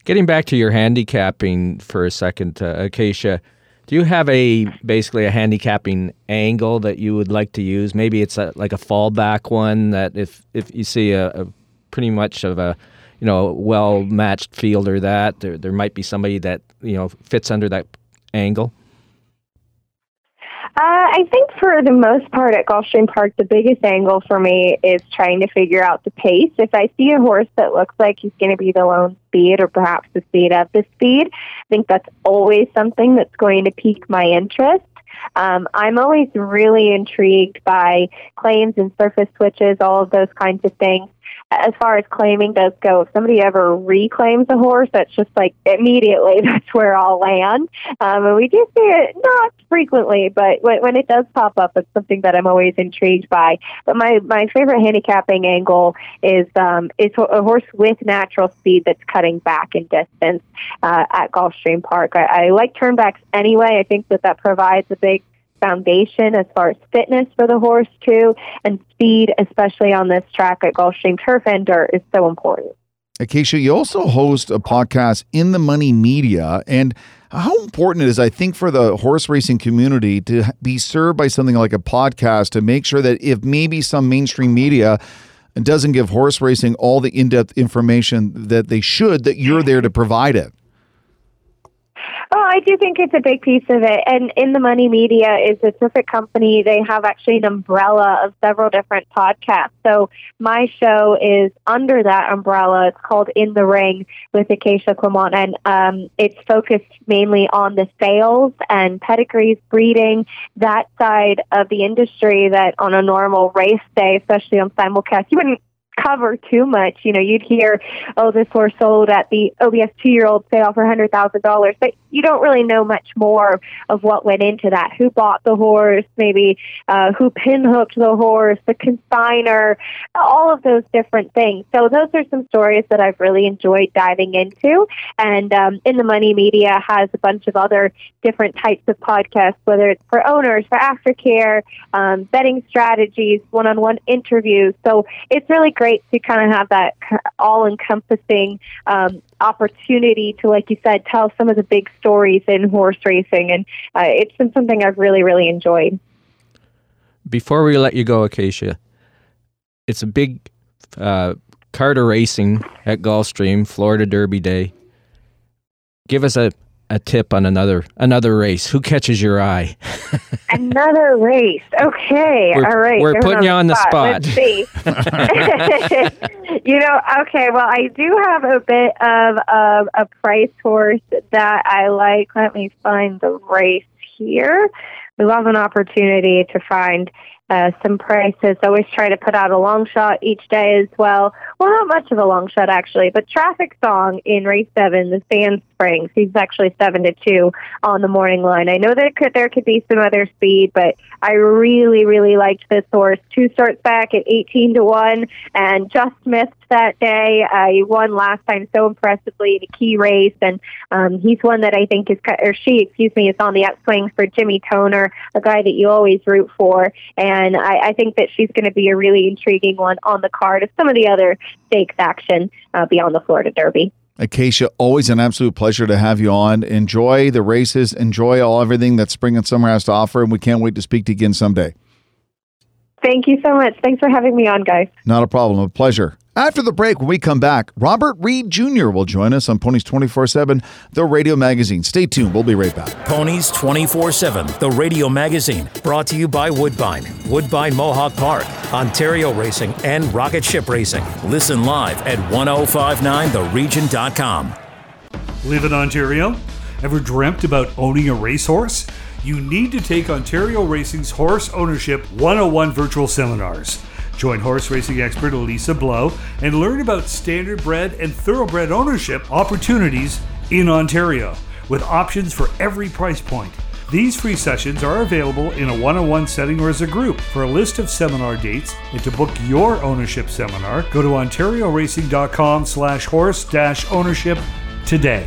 [0.05, 3.41] Getting back to your handicapping for a second, uh, Acacia,
[3.89, 7.95] do you have a basically a handicapping angle that you would like to use?
[7.95, 11.47] Maybe it's a, like a fallback one that if if you see a, a
[11.91, 12.77] pretty much of a
[13.19, 17.09] you know well matched field or that there there might be somebody that you know
[17.09, 17.87] fits under that
[18.35, 18.75] angle.
[20.79, 24.79] Uh, I think for the most part at Gulfstream Park, the biggest angle for me
[24.85, 26.53] is trying to figure out the pace.
[26.57, 29.61] If I see a horse that looks like he's going to be the lone speed
[29.61, 33.73] or perhaps the speed of the speed, I think that's always something that's going to
[33.73, 34.85] pique my interest.
[35.35, 40.73] Um, I'm always really intrigued by claims and surface switches, all of those kinds of
[40.75, 41.11] things.
[41.51, 45.55] As far as claiming does go, if somebody ever reclaims a horse, that's just like
[45.65, 47.69] immediately that's where I'll land.
[48.01, 51.73] Um, and we do see it not frequently, but when, when it does pop up,
[51.77, 53.59] it's something that I'm always intrigued by.
[53.87, 59.03] But my, my favorite handicapping angle is um, is a horse with natural speed that's
[59.05, 60.43] cutting back in distance
[60.83, 62.13] uh, at Gulfstream Park.
[62.15, 63.79] I, I like turnbacks anyway.
[63.79, 65.23] I think that that provides a big
[65.61, 68.35] foundation as far as fitness for the horse too,
[68.65, 72.73] and speed, especially on this track at Gulfstream Turf and Dirt, is so important.
[73.21, 76.95] Acacia, you also host a podcast in the money media and
[77.33, 81.27] how important it is, I think, for the horse racing community to be served by
[81.27, 84.99] something like a podcast to make sure that if maybe some mainstream media
[85.55, 89.91] doesn't give horse racing all the in-depth information that they should, that you're there to
[89.91, 90.53] provide it.
[92.31, 94.01] Oh, I do think it's a big piece of it.
[94.07, 96.63] And In the Money Media is a terrific company.
[96.63, 99.71] They have actually an umbrella of several different podcasts.
[99.87, 102.89] So my show is under that umbrella.
[102.89, 104.05] It's called In the Ring
[104.35, 110.27] with Acacia Clement, and um, it's focused mainly on the sales and pedigrees, breeding,
[110.57, 115.39] that side of the industry that on a normal race day, especially on simulcast, you
[115.39, 115.63] wouldn't
[116.03, 116.99] cover too much.
[117.03, 117.81] You know, you'd hear,
[118.17, 122.23] oh, this horse sold at the OBS two year old sale for $100,000, but you
[122.23, 124.95] don't really know much more of what went into that.
[124.99, 129.77] Who bought the horse, maybe uh, who pinhooked the horse, the consigner,
[130.15, 131.65] all of those different things.
[131.75, 134.87] So those are some stories that I've really enjoyed diving into.
[135.19, 137.93] And um, In the Money Media has a bunch of other
[138.23, 143.81] different types of podcasts, whether it's for owners, for aftercare, um, betting strategies, one on
[143.81, 144.75] one interviews.
[144.85, 146.95] So it's really great to kind of have that
[147.39, 152.69] all encompassing um, opportunity to, like you said, tell some of the big stories in
[152.69, 153.51] horse racing.
[153.51, 155.99] And uh, it's been something I've really, really enjoyed.
[157.29, 158.79] Before we let you go, Acacia,
[159.87, 160.41] it's a big
[160.97, 161.35] uh,
[161.73, 164.73] Carter Racing at Gulfstream, Florida Derby Day.
[166.09, 166.51] Give us a,
[166.91, 168.67] a tip on another another race.
[168.69, 169.77] Who catches your eye?
[170.51, 171.63] another race.
[171.81, 172.53] Okay.
[172.55, 173.01] We're, All right.
[173.01, 174.25] We're putting you on the spot.
[174.25, 174.67] Let's see.
[176.65, 177.49] you know, okay.
[177.53, 182.35] Well, I do have a bit of um, a price horse that I like.
[182.35, 183.85] Let me find the race
[184.17, 184.71] here.
[185.19, 187.11] We love an opportunity to find
[187.51, 188.57] uh, some prices.
[188.63, 191.35] Always try to put out a long shot each day as well.
[191.59, 195.23] Well, not much of a long shot actually, but Traffic Song in race seven, the
[195.33, 196.11] Sand Springs.
[196.13, 197.53] He's actually seven to two
[197.85, 198.69] on the morning line.
[198.69, 202.65] I know that could, there could be some other speed, but I really, really liked
[202.69, 203.21] this horse.
[203.33, 207.47] Two starts back at eighteen to one, and just missed that day.
[207.51, 210.59] Uh, he won last time so impressively in a key race, and
[210.91, 214.11] um, he's one that I think is, or she, excuse me, is on the upswing
[214.17, 218.31] for Jimmy Toner, a guy that you always root for, and I, I think that
[218.35, 221.07] she's going to be a really intriguing one on the card of some of the
[221.07, 223.93] other stakes action uh, beyond the Florida Derby.
[224.19, 226.65] Acacia, always an absolute pleasure to have you on.
[226.65, 230.39] Enjoy the races, enjoy all everything that spring and summer has to offer, and we
[230.39, 231.75] can't wait to speak to you again someday.
[233.03, 233.75] Thank you so much.
[233.83, 234.89] Thanks for having me on, guys.
[235.07, 235.61] Not a problem.
[235.61, 236.19] A pleasure.
[236.39, 238.91] After the break, when we come back, Robert Reed Jr.
[238.91, 240.63] will join us on Ponies 24 7,
[240.93, 241.83] the radio magazine.
[241.83, 242.33] Stay tuned.
[242.33, 242.95] We'll be right back.
[243.07, 249.35] Ponies 24 7, the radio magazine, brought to you by Woodbine, Woodbine Mohawk Park, Ontario
[249.35, 251.05] Racing, and Rocket Ship Racing.
[251.25, 254.55] Listen live at 1059theregion.com.
[255.45, 256.37] Live in Ontario?
[256.85, 258.87] Ever dreamt about owning a racehorse?
[259.25, 263.83] You need to take Ontario Racing's Horse Ownership 101 virtual seminars.
[264.19, 266.13] Join horse racing expert Elisa Blow
[266.43, 271.37] and learn about standardbred and thoroughbred ownership opportunities in Ontario
[271.69, 273.53] with options for every price point.
[273.93, 277.21] These free sessions are available in a one on one setting or as a group.
[277.21, 282.67] For a list of seminar dates and to book your ownership seminar, go to ontarioracing.com
[282.67, 283.47] slash horse
[283.91, 284.39] ownership
[284.85, 285.27] today.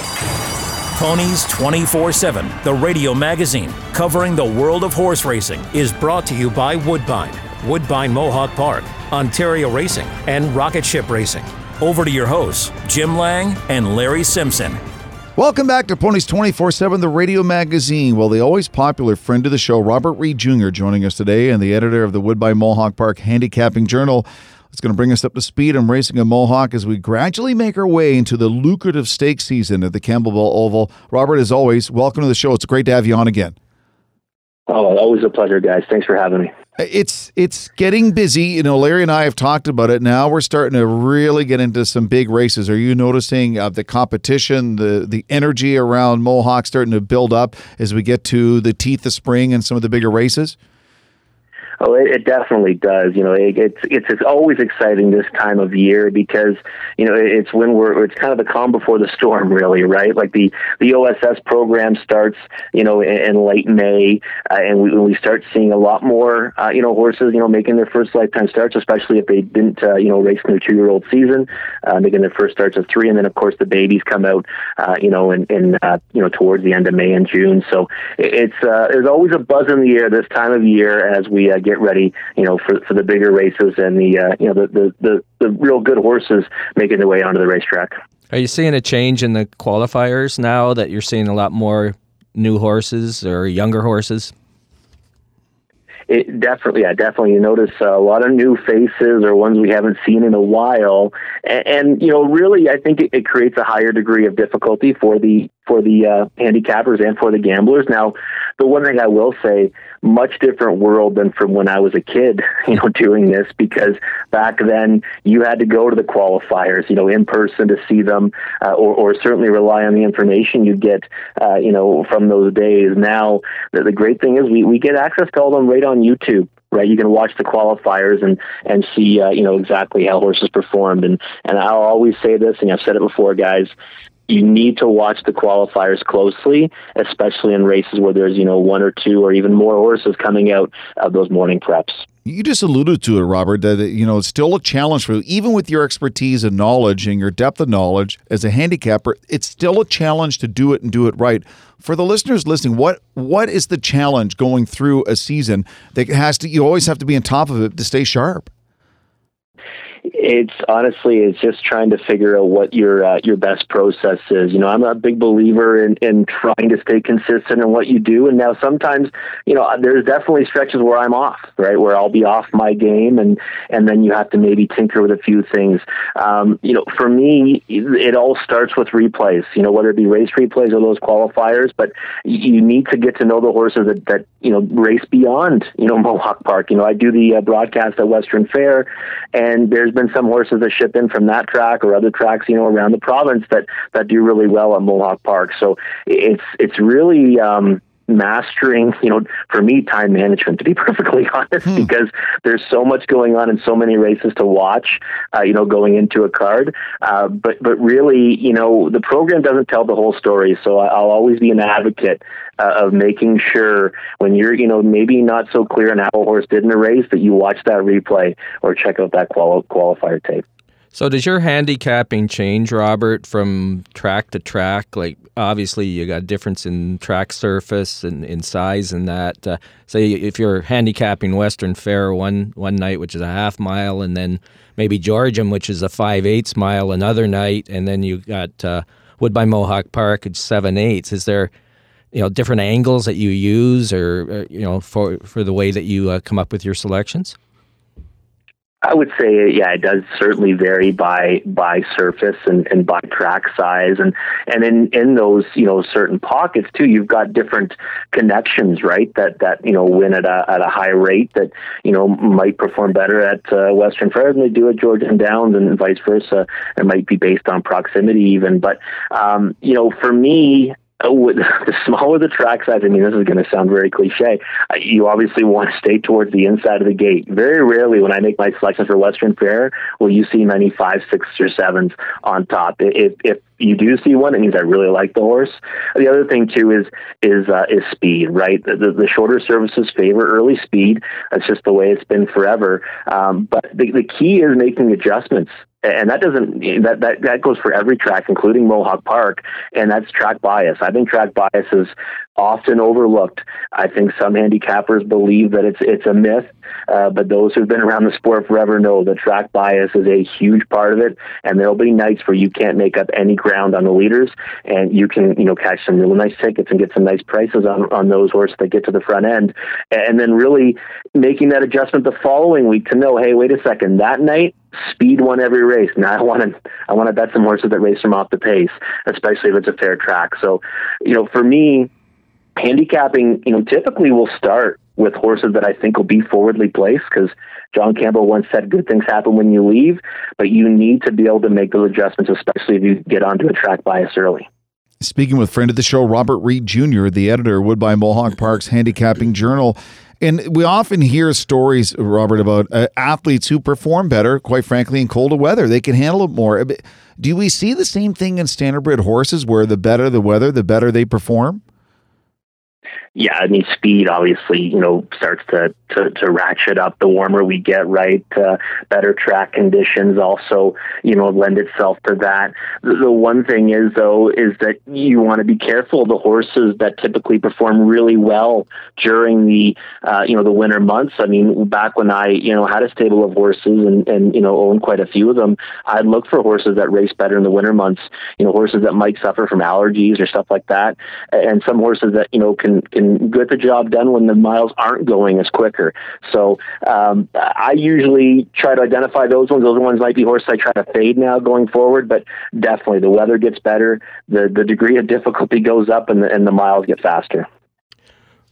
[1.01, 6.35] Ponies 24 7, the radio magazine covering the world of horse racing, is brought to
[6.35, 7.35] you by Woodbine,
[7.65, 11.43] Woodbine Mohawk Park, Ontario Racing, and Rocket Ship Racing.
[11.81, 14.77] Over to your hosts, Jim Lang and Larry Simpson.
[15.35, 18.15] Welcome back to Ponies 24 7, the radio magazine.
[18.15, 21.63] Well, the always popular friend of the show, Robert Reed Jr., joining us today, and
[21.63, 24.23] the editor of the Woodbine Mohawk Park Handicapping Journal.
[24.71, 27.53] It's going to bring us up to speed on racing a Mohawk as we gradually
[27.53, 30.89] make our way into the lucrative stake season at the Campbellville Oval.
[31.11, 32.53] Robert, as always, welcome to the show.
[32.53, 33.57] It's great to have you on again.
[34.67, 35.83] Oh, always a pleasure, guys.
[35.89, 36.51] Thanks for having me.
[36.79, 38.43] It's it's getting busy.
[38.43, 40.01] You know, Larry and I have talked about it.
[40.01, 42.69] Now we're starting to really get into some big races.
[42.69, 47.57] Are you noticing uh, the competition, the the energy around Mohawk starting to build up
[47.77, 50.55] as we get to the teeth of spring and some of the bigger races?
[51.83, 53.15] Oh, it, it definitely does.
[53.15, 53.77] You know, it, it's
[54.09, 56.55] it's always exciting this time of year because
[56.97, 60.15] you know it's when we're it's kind of the calm before the storm, really, right?
[60.15, 62.37] Like the the OSS program starts,
[62.71, 64.21] you know, in, in late May,
[64.51, 67.47] uh, and we we start seeing a lot more, uh, you know, horses, you know,
[67.47, 70.59] making their first lifetime starts, especially if they didn't, uh, you know, race in their
[70.59, 71.47] two year old season,
[71.87, 74.45] uh, making their first starts at three, and then of course the babies come out,
[74.77, 77.65] uh, you know, in, in uh, you know towards the end of May and June.
[77.71, 77.87] So
[78.19, 81.51] it's uh, there's always a buzz in the air this time of year as we
[81.51, 84.47] uh, get get ready, you know, for for the bigger races and the uh, you
[84.47, 86.43] know the, the the the real good horses
[86.75, 87.93] making their way onto the racetrack.
[88.31, 91.95] Are you seeing a change in the qualifiers now that you're seeing a lot more
[92.33, 94.31] new horses or younger horses?
[96.07, 97.33] It definitely, yeah, definitely.
[97.33, 101.13] You notice a lot of new faces or ones we haven't seen in a while,
[101.43, 104.93] and, and you know, really, I think it, it, creates a higher degree of difficulty
[104.93, 107.85] for the for the uh, handicappers and for the gamblers.
[107.87, 108.13] Now,
[108.59, 109.71] the one thing I will say,
[110.01, 113.95] much different world than from when I was a kid, you know, doing this because
[114.31, 118.01] back then you had to go to the qualifiers, you know, in person to see
[118.01, 118.31] them,
[118.65, 121.03] uh, or, or certainly rely on the information you get,
[121.41, 122.91] uh, you know, from those days.
[122.95, 123.41] Now,
[123.71, 126.01] the, the great thing is we, we get access to all of them right on
[126.01, 126.87] YouTube right?
[126.87, 131.03] You can watch the qualifiers and and see uh, you know exactly how horses performed.
[131.03, 133.67] And and I'll always say this, and I've said it before, guys
[134.31, 138.81] you need to watch the qualifiers closely, especially in races where there's, you know, one
[138.81, 141.93] or two or even more horses coming out of those morning preps.
[142.23, 145.23] You just alluded to it, Robert, that you know it's still a challenge for you,
[145.25, 149.17] even with your expertise and knowledge and your depth of knowledge as a handicapper.
[149.27, 151.43] It's still a challenge to do it and do it right.
[151.79, 155.65] For the listeners listening, what what is the challenge going through a season
[155.95, 156.47] that has to?
[156.47, 158.51] You always have to be on top of it to stay sharp.
[160.13, 164.51] It's honestly, it's just trying to figure out what your uh, your best process is.
[164.51, 167.99] You know, I'm a big believer in in trying to stay consistent in what you
[167.99, 168.27] do.
[168.27, 169.09] And now sometimes,
[169.45, 173.19] you know, there's definitely stretches where I'm off, right, where I'll be off my game,
[173.19, 173.39] and
[173.69, 175.79] and then you have to maybe tinker with a few things.
[176.17, 179.45] Um, you know, for me, it all starts with replays.
[179.55, 181.91] You know, whether it be race replays or those qualifiers, but
[182.25, 185.87] you need to get to know the horses that that you know race beyond you
[185.87, 186.69] know Mohawk Park.
[186.69, 188.87] You know, I do the uh, broadcast at Western Fair,
[189.33, 192.47] and there's there's been some horses that ship in from that track or other tracks,
[192.47, 195.51] you know, around the province that that do really well at Mohawk Park.
[195.59, 197.81] So it's it's really um,
[198.17, 201.75] mastering, you know, for me, time management, to be perfectly honest, hmm.
[201.75, 202.09] because
[202.43, 204.99] there's so much going on and so many races to watch,
[205.35, 206.75] uh, you know, going into a card.
[207.01, 210.57] Uh, but, but really, you know, the program doesn't tell the whole story.
[210.63, 212.21] So I'll always be an advocate
[212.59, 216.23] uh, of making sure when you're, you know, maybe not so clear on how a
[216.23, 219.63] horse did in a race that you watch that replay or check out that quali-
[219.63, 220.45] qualifier tape.
[220.93, 224.93] So does your handicapping change, Robert, from track to track?
[224.95, 229.47] Like obviously you got a difference in track surface and in size and that.
[229.47, 234.01] Uh, say if you're handicapping Western Fair one one night, which is a half mile,
[234.01, 234.39] and then
[234.75, 238.81] maybe Georgian, which is a five eighths mile another night, and then you got uh,
[239.21, 241.13] Woodbine Mohawk Park, it's seven eighths.
[241.13, 241.51] Is there
[242.11, 245.71] you know different angles that you use, or uh, you know for for the way
[245.71, 247.37] that you uh, come up with your selections?
[248.83, 253.43] I would say, yeah, it does certainly vary by by surface and, and by track
[253.55, 254.13] size, and
[254.47, 257.73] and in in those you know certain pockets too, you've got different
[258.09, 259.13] connections, right?
[259.13, 261.51] That that you know win at a at a high rate that
[261.83, 265.55] you know might perform better at uh, Western Fair than they do at Georgian Downs,
[265.55, 266.47] and vice versa.
[266.75, 268.79] It might be based on proximity even, but
[269.11, 270.73] um, you know, for me,
[271.65, 274.39] the smaller the track size, I mean, this is going to sound very cliche.
[274.69, 277.27] Uh, you obviously want to stay towards the inside of the gate.
[277.27, 281.01] Very rarely, when I make my selections for Western Fair, will you see many five,
[281.09, 281.91] six, or sevens
[282.23, 282.75] on top.
[282.79, 285.51] If if you do see one, it means I really like the horse.
[285.95, 286.87] The other thing too is
[287.21, 288.63] is uh, is speed, right?
[288.63, 291.03] The, the, the, shorter services favor early speed.
[291.31, 292.83] That's just the way it's been forever.
[293.11, 295.51] Um, but the, the key is making adjustments
[295.83, 300.09] and that doesn't that, that that goes for every track, including Mohawk Park, and that's
[300.11, 300.77] track bias.
[300.81, 301.87] I think track bias is
[302.35, 303.41] often overlooked.
[303.71, 306.45] I think some handicappers believe that it's it's a myth,
[306.87, 310.23] uh, but those who've been around the sport forever know that track bias is a
[310.23, 311.17] huge part of it.
[311.43, 314.29] And there'll be nights where you can't make up any ground on the leaders,
[314.65, 317.65] and you can you know catch some really nice tickets and get some nice prices
[317.65, 319.53] on on those horses that get to the front end,
[319.91, 320.75] and then really
[321.13, 324.55] making that adjustment the following week to know, hey, wait a second, that night
[324.91, 325.91] speed won every race.
[325.97, 328.37] Now I want to I want to bet some horses that race from off the
[328.37, 328.69] pace,
[329.07, 330.31] especially if it's a fair track.
[330.41, 330.61] So,
[331.01, 331.89] you know, for me,
[332.57, 337.03] handicapping, you know, typically will start with horses that I think will be forwardly placed
[337.09, 337.29] because
[337.73, 339.99] John Campbell once said good things happen when you leave,
[340.37, 343.47] but you need to be able to make those adjustments, especially if you get onto
[343.47, 344.47] a track bias early.
[344.99, 348.67] Speaking with friend of the show, Robert Reed Jr., the editor of Woodbine Mohawk Park's
[348.67, 349.75] Handicapping Journal.
[350.21, 355.07] And we often hear stories, Robert, about uh, athletes who perform better, quite frankly, in
[355.07, 355.67] colder weather.
[355.67, 356.63] They can handle it more.
[357.19, 360.63] Do we see the same thing in standardbred horses where the better the weather, the
[360.63, 361.63] better they perform?
[363.13, 367.43] Yeah, I mean, speed obviously, you know, starts to, to, to ratchet up the warmer
[367.43, 368.25] we get, right?
[368.33, 368.55] Uh,
[368.87, 372.53] better track conditions also, you know, lend itself to that.
[372.83, 376.05] The, one thing is, though, is that you want to be careful.
[376.05, 378.65] The horses that typically perform really well
[379.03, 381.15] during the, uh, you know, the winter months.
[381.19, 384.39] I mean, back when I, you know, had a stable of horses and, and, you
[384.39, 387.43] know, owned quite a few of them, I'd look for horses that race better in
[387.43, 388.01] the winter months,
[388.37, 390.95] you know, horses that might suffer from allergies or stuff like that.
[391.33, 394.35] And some horses that, you know, can, can can get the job done when the
[394.35, 395.93] miles aren't going as quicker.
[396.31, 399.63] So um, I usually try to identify those ones.
[399.63, 402.23] Those ones might be horses I try to fade now going forward, but
[402.59, 406.45] definitely the weather gets better, the the degree of difficulty goes up, and the, and
[406.45, 407.47] the miles get faster.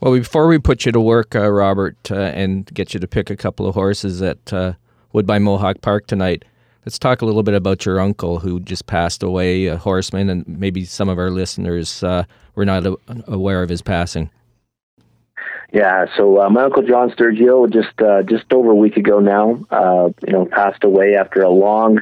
[0.00, 3.28] Well, before we put you to work, uh, Robert, uh, and get you to pick
[3.28, 4.72] a couple of horses at uh,
[5.12, 6.44] Woodbine Mohawk Park tonight,
[6.86, 10.48] let's talk a little bit about your uncle who just passed away, a horseman, and
[10.48, 12.24] maybe some of our listeners uh,
[12.54, 12.86] were not
[13.26, 14.30] aware of his passing.
[15.72, 19.64] Yeah, so uh, my uncle John Sturgio just uh, just over a week ago now,
[19.70, 22.00] uh, you know, passed away after a long,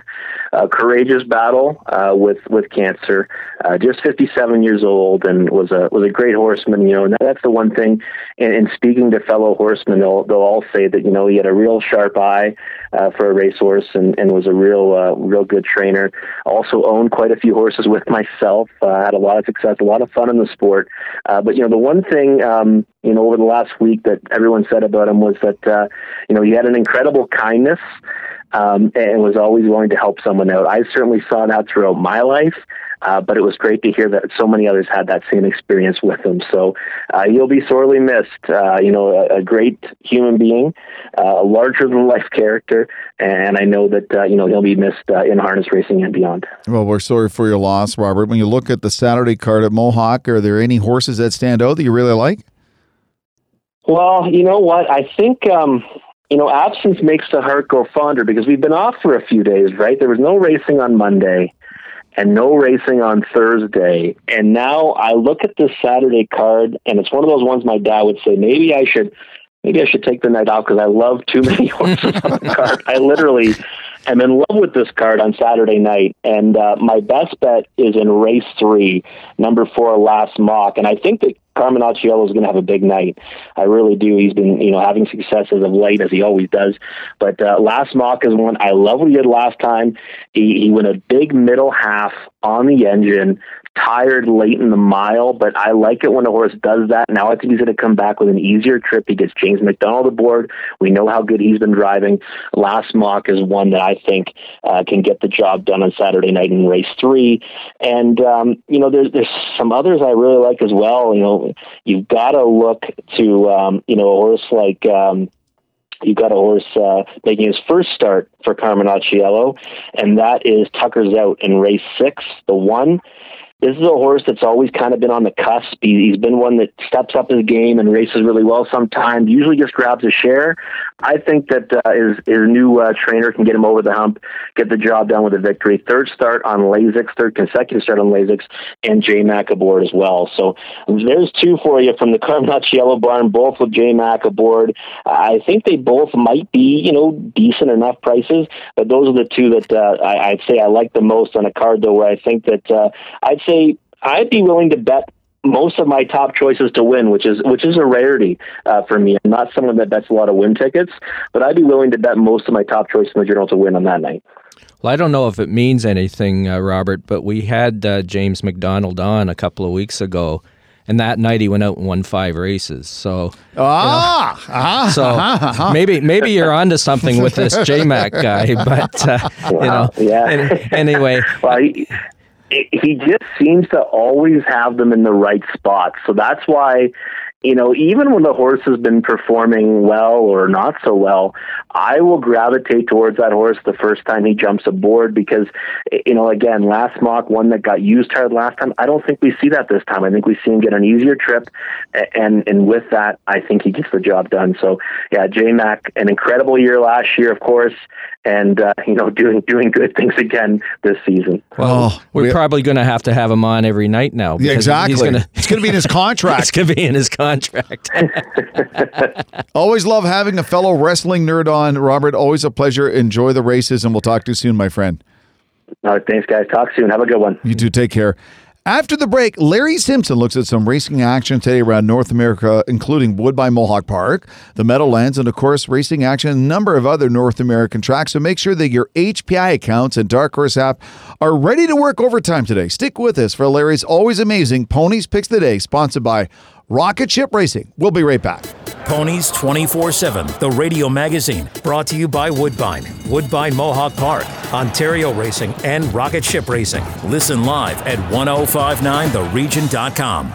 [0.53, 3.28] uh, courageous battle uh, with with cancer.
[3.64, 6.88] Uh, just 57 years old, and was a was a great horseman.
[6.88, 8.01] You know, and that's the one thing.
[8.36, 11.46] In, in speaking to fellow horsemen, they'll they'll all say that you know he had
[11.46, 12.55] a real sharp eye
[12.92, 16.11] uh, for a racehorse and, and was a real uh, real good trainer.
[16.46, 18.70] Also owned quite a few horses with myself.
[18.82, 20.88] Uh, had a lot of success, a lot of fun in the sport.
[21.28, 24.20] Uh, but you know, the one thing um, you know over the last week that
[24.30, 25.88] everyone said about him was that uh,
[26.28, 27.80] you know he had an incredible kindness
[28.53, 30.66] um, and was always willing to help someone out.
[30.66, 32.55] I certainly saw that throughout my life.
[33.03, 35.99] Uh, but it was great to hear that so many others had that same experience
[36.03, 36.42] with him.
[36.53, 36.74] So
[37.14, 38.28] uh, you'll be sorely missed.
[38.49, 40.74] Uh, you know, a, a, great human being,
[41.16, 42.88] uh, a larger than life character,
[43.20, 46.12] and I know that uh, you know he'll be missed uh, in harness racing and
[46.12, 46.46] beyond.
[46.66, 48.26] Well, we're sorry for your loss, Robert.
[48.26, 51.62] When you look at the Saturday card at Mohawk, are there any horses that stand
[51.62, 52.40] out that you really like?
[53.86, 54.90] Well, you know what?
[54.90, 55.49] I think.
[55.49, 55.84] Um,
[56.31, 59.43] you know, absence makes the heart go fonder because we've been off for a few
[59.43, 59.99] days, right?
[59.99, 61.55] There was no racing on Monday
[62.16, 64.16] and no racing on Thursday.
[64.29, 67.79] And now I look at this Saturday card, and it's one of those ones my
[67.79, 69.12] dad would say, maybe I should,
[69.64, 72.53] maybe I should take the night off because I love too many horses on the
[72.55, 72.83] card.
[72.87, 73.55] I literally
[74.07, 77.97] am in love with this card on Saturday night, and uh, my best bet is
[77.97, 79.03] in race three,
[79.39, 82.62] number four, last mock, and I think that Carmen Auciello is going to have a
[82.62, 83.18] big night.
[83.56, 84.16] I really do.
[84.16, 86.76] He's been, you know, having success as of late, as he always does.
[87.18, 89.96] But uh, last mock is one I love what he did last time.
[90.32, 93.40] He, he went a big middle half on the engine,
[93.84, 97.06] tired late in the mile, but I like it when a horse does that.
[97.09, 99.04] Now I think he's going to come back with an easier trip.
[99.06, 100.50] He gets James MacDonald aboard.
[100.80, 102.20] We know how good he's been driving.
[102.54, 104.34] Last mock is one that I think
[104.64, 107.40] uh, can get the job done on Saturday night in race three.
[107.80, 111.14] And um, you know, there's there's some others I really like as well.
[111.14, 111.47] You know,
[111.84, 112.84] you've got to look
[113.16, 114.84] to um, you know a horse like.
[114.86, 115.28] Um,
[116.01, 119.59] You've got a horse uh, making his first start for Carmen Auciello,
[119.94, 123.01] and that is Tucker's Out in race six, the one.
[123.61, 125.78] This is a horse that's always kind of been on the cusp.
[125.80, 129.56] He, has been one that steps up his game and races really well sometimes, usually
[129.56, 130.54] just grabs a share.
[131.00, 134.22] I think that uh, his, his new uh, trainer can get him over the hump,
[134.54, 135.82] get the job done with a victory.
[135.88, 138.42] Third start on Lasix, third consecutive start on Lasix,
[138.84, 140.30] and J Mac aboard as well.
[140.36, 140.54] So
[140.86, 144.76] there's two for you from the Carmen Auciello barn, both with J Mac aboard.
[145.04, 148.46] I think they both might be, you know, decent enough prices,
[148.76, 151.44] but those are the two that uh, I, I'd say I like the most on
[151.44, 152.90] a card, though, where I think that uh,
[153.24, 155.09] I'd say I'd be willing to bet
[155.44, 158.99] most of my top choices to win, which is which is a rarity uh, for
[158.99, 159.16] me.
[159.24, 160.92] I'm not someone that bets a lot of win tickets,
[161.32, 163.57] but I'd be willing to bet most of my top choices in the journal to
[163.57, 164.22] win on that night.
[164.82, 168.44] Well, I don't know if it means anything, uh, Robert, but we had uh, James
[168.44, 170.42] MacDonald on a couple of weeks ago,
[170.86, 172.88] and that night he went out and won five races.
[172.88, 175.72] So, ah, ah, so ah, ah.
[175.72, 180.28] maybe maybe you're onto something with this JMac guy, but uh, you know, yeah.
[180.28, 181.88] an- anyway, Well, he,
[182.51, 185.92] he just seems to always have them in the right spot.
[186.07, 186.90] So that's why,
[187.42, 191.34] you know, even when the horse has been performing well or not so well,
[191.72, 195.46] I will gravitate towards that horse the first time he jumps aboard because,
[196.06, 199.20] you know, again, last mock, one that got used hard last time, I don't think
[199.20, 200.04] we see that this time.
[200.04, 201.48] I think we see him get an easier trip.
[202.14, 204.56] And, and with that, I think he gets the job done.
[204.60, 204.78] So,
[205.12, 207.74] yeah, J Mac, an incredible year last year, of course,
[208.24, 211.42] and, uh, you know, doing, doing good things again this season.
[211.58, 214.38] Oh, we're we- probably going to have to have him on every night now.
[214.38, 214.94] Yeah, exactly.
[214.94, 216.42] He's gonna, it's going to be in his contract.
[216.42, 217.90] it's going to be in his contract.
[219.54, 222.14] Always love having a fellow wrestling nerd on, Robert.
[222.14, 222.88] Always a pleasure.
[222.88, 225.02] Enjoy the races, and we'll talk to you soon, my friend.
[225.84, 226.46] All right, thanks, guys.
[226.52, 226.90] Talk soon.
[226.90, 227.38] Have a good one.
[227.44, 227.70] You too.
[227.70, 228.16] Take care.
[228.68, 233.16] After the break, Larry Simpson looks at some racing action today around North America, including
[233.16, 237.40] Woodbine Mohawk Park, the Meadowlands, and of course, racing action a number of other North
[237.40, 238.12] American tracks.
[238.12, 240.82] So make sure that your HPI accounts and Dark Horse app
[241.18, 242.68] are ready to work overtime today.
[242.68, 246.28] Stick with us for Larry's always amazing Ponies Picks the Day, sponsored by
[246.70, 247.72] Rocket Ship Racing.
[247.78, 248.44] We'll be right back.
[248.84, 255.12] Ponies 24 7, the radio magazine, brought to you by Woodbine, Woodbine Mohawk Park, Ontario
[255.14, 256.84] Racing, and Rocket Ship Racing.
[257.04, 260.34] Listen live at 1059theregion.com.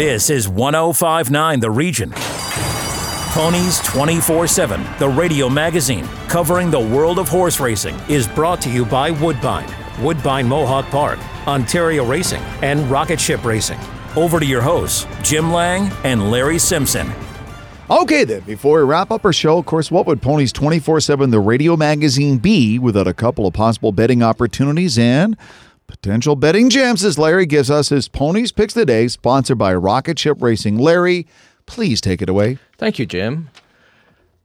[0.00, 2.10] This is 1059 The Region.
[3.34, 8.70] Ponies 24 7, the radio magazine covering the world of horse racing, is brought to
[8.70, 9.70] you by Woodbine,
[10.00, 13.78] Woodbine Mohawk Park, Ontario Racing, and Rocket Ship Racing.
[14.16, 17.12] Over to your hosts, Jim Lang and Larry Simpson.
[17.90, 21.30] Okay, then, before we wrap up our show, of course, what would Ponies 24 7,
[21.30, 25.36] the radio magazine, be without a couple of possible betting opportunities and
[25.90, 27.04] potential betting gems?
[27.04, 30.78] As Larry gives us his Ponies Picks of the Day, sponsored by Rocket Ship Racing.
[30.78, 31.26] Larry,
[31.66, 32.58] please take it away.
[32.78, 33.50] Thank you, Jim.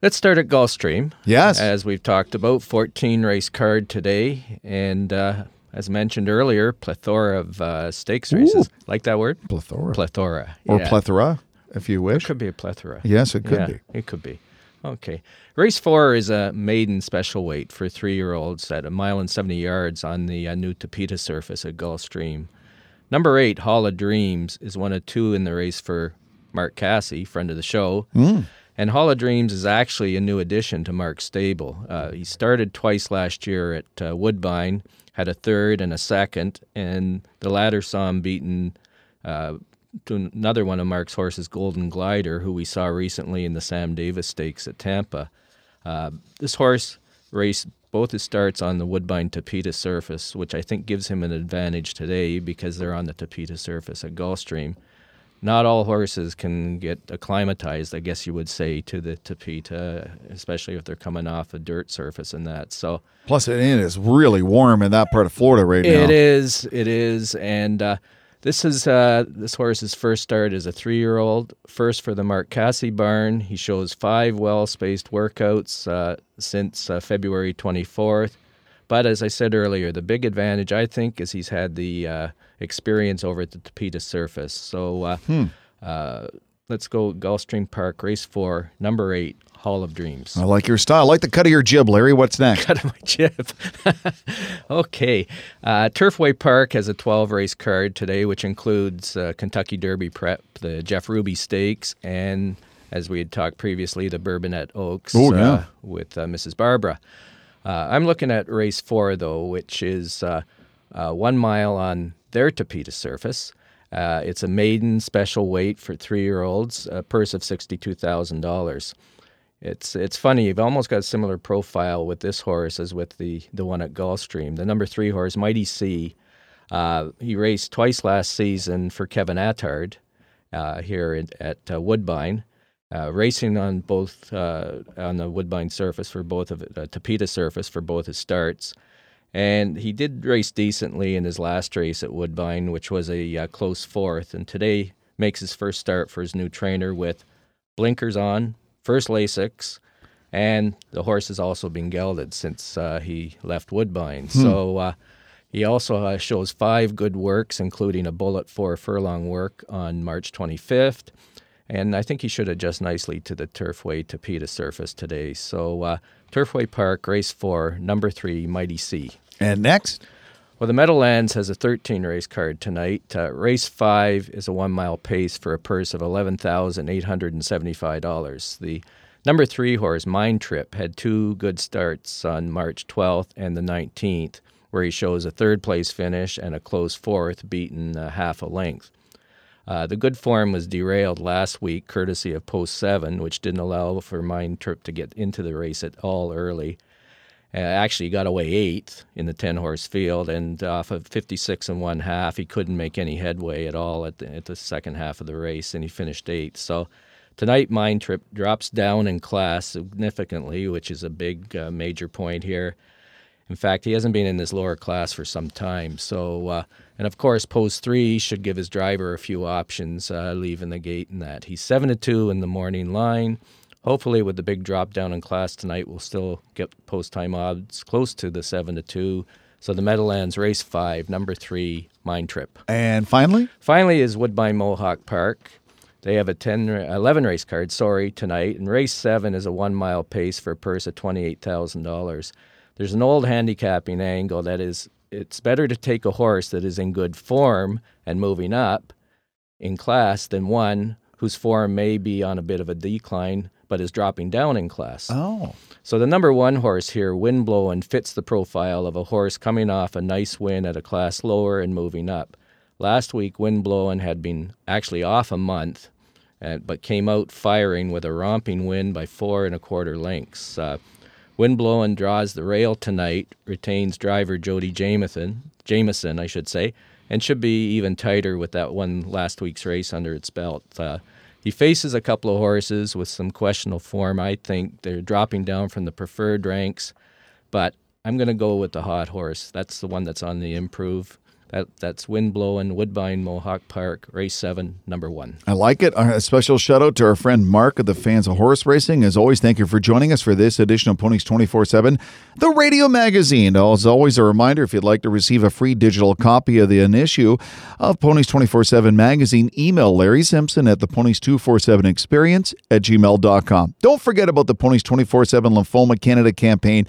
[0.02, 1.14] Let's start at Gulfstream.
[1.26, 1.60] Yes.
[1.60, 7.62] As we've talked about, 14 race card today, and uh, as mentioned earlier, plethora of
[7.62, 8.70] uh, stakes races.
[8.88, 9.38] Like that word?
[9.50, 9.94] Plethora.
[9.94, 10.58] Plethora.
[10.68, 10.90] Or yeah.
[10.90, 11.40] plethora,
[11.74, 12.24] if you wish.
[12.24, 13.02] It could be a plethora.
[13.04, 13.80] Yes, it could Yeah, be.
[13.94, 14.40] It could be.
[14.86, 15.22] Okay.
[15.56, 19.30] Race four is a maiden special weight for three year olds at a mile and
[19.30, 22.48] 70 yards on the uh, new Tapeta surface at Gulfstream.
[23.12, 26.14] Number eight, Hall of Dreams, is one of two in the race for
[26.54, 28.08] Mark Casse, friend of the show.
[28.78, 31.86] And Hall of Dreams is actually a new addition to Mark's stable.
[31.88, 34.84] Uh, he started twice last year at uh, Woodbine,
[35.14, 38.76] had a third and a second, and the latter saw him beaten
[39.24, 39.54] uh,
[40.06, 43.96] to another one of Mark's horses, Golden Glider, who we saw recently in the Sam
[43.96, 45.30] Davis Stakes at Tampa.
[45.86, 46.98] Uh, this horse
[47.32, 51.32] raced both his starts on the Woodbine Tapeta surface, which I think gives him an
[51.32, 54.76] advantage today because they're on the Tapeta surface at Gulfstream.
[55.42, 60.74] Not all horses can get acclimatized, I guess you would say, to the Tapeta, especially
[60.76, 62.74] if they're coming off a dirt surface and that.
[62.74, 65.90] So Plus, it is really warm in that part of Florida right now.
[65.90, 67.98] it is, it is, and uh,
[68.46, 71.56] This is uh, this horse's first start as a three-year-old.
[71.66, 73.40] First for the Mark Casse barn.
[73.40, 78.34] He shows five well-spaced workouts uh, since uh, February 24th.
[78.88, 82.28] But as I said earlier, the big advantage I think is he's had the uh,
[82.60, 84.54] experience over at the Tapeta surface.
[84.54, 85.46] So uh, Hmm.
[85.82, 86.28] uh,
[86.70, 90.38] let's go Gulfstream Park, race four, number eight, Hall of Dreams.
[90.38, 91.00] I like your style.
[91.00, 92.14] I like the cut of your jib, Larry.
[92.14, 92.66] What's next?
[92.66, 93.48] Cut of my jib.
[94.70, 95.26] okay.
[95.64, 100.44] Uh, Turfway Park has a 12 race card today, which includes uh, Kentucky Derby Prep,
[100.62, 102.56] the Jeff Ruby Stakes, and
[102.92, 105.52] as we had talked previously, the Bourbonette Oaks Oh, yeah.
[105.52, 106.56] uh, with uh, Mrs.
[106.56, 107.00] Barbara.
[107.66, 110.44] Uh, I'm looking at race four, though, which is uh,
[110.94, 113.52] uh, one mile on their Tapeta surface.
[113.92, 118.94] Uh, it's a maiden special weight for three year olds, a purse of $62,000.
[119.62, 120.46] It's it's funny.
[120.46, 123.94] You've almost got a similar profile with this horse as with the the one at
[123.94, 124.58] Gulfstream.
[124.58, 126.16] The number three horse, Mighty C.
[126.72, 129.96] Uh, he raced twice last season for Kevin Attard
[130.52, 132.44] uh, here at, at uh, Woodbine,
[132.94, 137.70] uh, racing on both uh, on the Woodbine surface for both of uh, Tapeta surface
[137.70, 138.74] for both his starts.
[139.34, 143.48] And he did race decently in his last race at Woodbine, which was a uh,
[143.48, 144.34] close fourth.
[144.34, 147.26] And today makes his first start for his new trainer with
[147.76, 149.80] blinkers on, first Lasix,
[150.32, 154.28] and the horse has also been gelded since uh, he left Woodbine.
[154.28, 154.42] Hmm.
[154.42, 154.94] So uh,
[155.50, 160.32] he also uh, shows five good works, including a bullet four furlong work on March
[160.32, 161.08] 25th.
[161.68, 165.34] And I think he should adjust nicely to the Turfway Tapeta surface today.
[165.34, 165.98] So uh,
[166.32, 169.12] Turfway Park, race four, number three, Mighty C.
[169.40, 170.06] And next?
[170.58, 173.14] Well, the Meadowlands has a 13 race card tonight.
[173.14, 178.60] Uh, race five is a one mile pace for a purse of $11,875.
[178.60, 178.82] The
[179.26, 184.40] number three horse, Mind Trip, had two good starts on March 12th and the 19th,
[184.72, 188.46] where he shows a third place finish and a close fourth, beaten uh, half a
[188.46, 188.92] length.
[189.68, 194.00] Uh, the good form was derailed last week, courtesy of Post 7, which didn't allow
[194.00, 196.78] for Mind Trip to get into the race at all early.
[197.56, 201.70] Uh, actually, he got away eighth in the 10 horse field, and off of 56
[201.70, 204.96] and one half, he couldn't make any headway at all at the, at the second
[204.96, 206.58] half of the race, and he finished eighth.
[206.58, 206.90] So
[207.38, 212.44] tonight, Mind Trip drops down in class significantly, which is a big uh, major point
[212.44, 212.76] here.
[213.50, 215.98] In fact, he hasn't been in this lower class for some time.
[215.98, 216.64] So, uh,
[216.98, 220.80] and of course, post three should give his driver a few options, uh, leaving the
[220.80, 221.46] gate in that.
[221.46, 223.38] He's seven to two in the morning line.
[223.86, 227.84] Hopefully, with the big drop down in class tonight, we'll still get post time odds
[227.84, 229.28] close to the seven to two.
[229.60, 232.58] So the Meadowlands race five, number three, Mind Trip.
[232.68, 233.48] And finally?
[233.60, 235.52] Finally is Woodbine Mohawk Park.
[236.02, 238.58] They have a 10, 11 race card, sorry, tonight.
[238.58, 242.32] And race seven is a one mile pace for a purse of $28,000.
[242.76, 246.80] There's an old handicapping angle that is it's better to take a horse that is
[246.80, 248.94] in good form and moving up
[249.60, 253.82] in class than one whose form may be on a bit of a decline but
[253.82, 255.10] is dropping down in class.
[255.12, 255.56] Oh.
[255.84, 259.96] So the number one horse here, Windblowin, fits the profile of a horse coming off
[259.96, 262.38] a nice win at a class lower and moving up.
[262.80, 265.90] Last week, Windblowin had been actually off a month,
[266.42, 270.58] uh, but came out firing with a romping win by four and a quarter lengths.
[270.58, 270.78] Uh,
[271.38, 276.74] Windblowin draws the rail tonight, retains driver Jody Jamieson, Jameson, I should say,
[277.10, 280.64] and should be even tighter with that one last week's race under its belt.
[280.78, 281.00] Uh,
[281.46, 284.20] he faces a couple of horses with some questionable form.
[284.20, 286.92] I think they're dropping down from the preferred ranks,
[287.52, 289.52] but I'm going to go with the hot horse.
[289.52, 291.20] That's the one that's on the improve.
[291.50, 295.38] That that's Windblowin, Woodbine, Mohawk Park, race seven, number one.
[295.46, 295.94] I like it.
[295.96, 299.04] A special shout out to our friend Mark of the Fans of Horse Racing.
[299.04, 302.00] As always, thank you for joining us for this edition of Ponies 24 7,
[302.38, 303.56] the radio magazine.
[303.56, 306.80] As always, a reminder if you'd like to receive a free digital copy of the
[306.80, 307.38] an issue
[307.80, 313.76] of Ponies 24 7 magazine, email Larry Simpson at the Ponies 247 experience at gmail.com.
[313.82, 316.88] Don't forget about the Ponies 24 7 Lymphoma Canada campaign.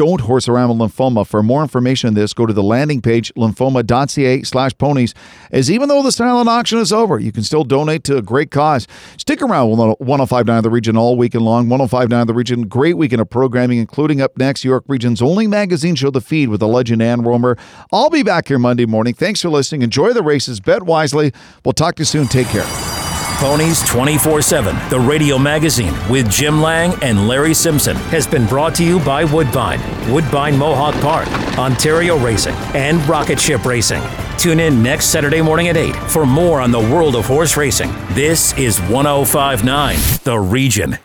[0.00, 1.26] Don't horse around with lymphoma.
[1.26, 5.12] For more information on this, go to the landing page lymphoma.ca slash ponies.
[5.50, 8.50] As even though the silent auction is over, you can still donate to a great
[8.50, 8.88] cause.
[9.18, 11.68] Stick around with 1059 The Region all weekend long.
[11.68, 16.10] 1059 The Region, great weekend of programming, including up next, York Region's only magazine show,
[16.10, 17.58] The Feed, with the legend Ann Romer.
[17.92, 19.12] I'll be back here Monday morning.
[19.12, 19.82] Thanks for listening.
[19.82, 20.60] Enjoy the races.
[20.60, 21.34] Bet wisely.
[21.62, 22.26] We'll talk to you soon.
[22.26, 22.89] Take care.
[23.40, 28.74] Ponies 24 7, the radio magazine with Jim Lang and Larry Simpson, has been brought
[28.74, 29.80] to you by Woodbine,
[30.12, 31.26] Woodbine Mohawk Park,
[31.58, 34.02] Ontario Racing, and Rocket Ship Racing.
[34.36, 37.90] Tune in next Saturday morning at 8 for more on the world of horse racing.
[38.10, 40.98] This is 1059 The Region.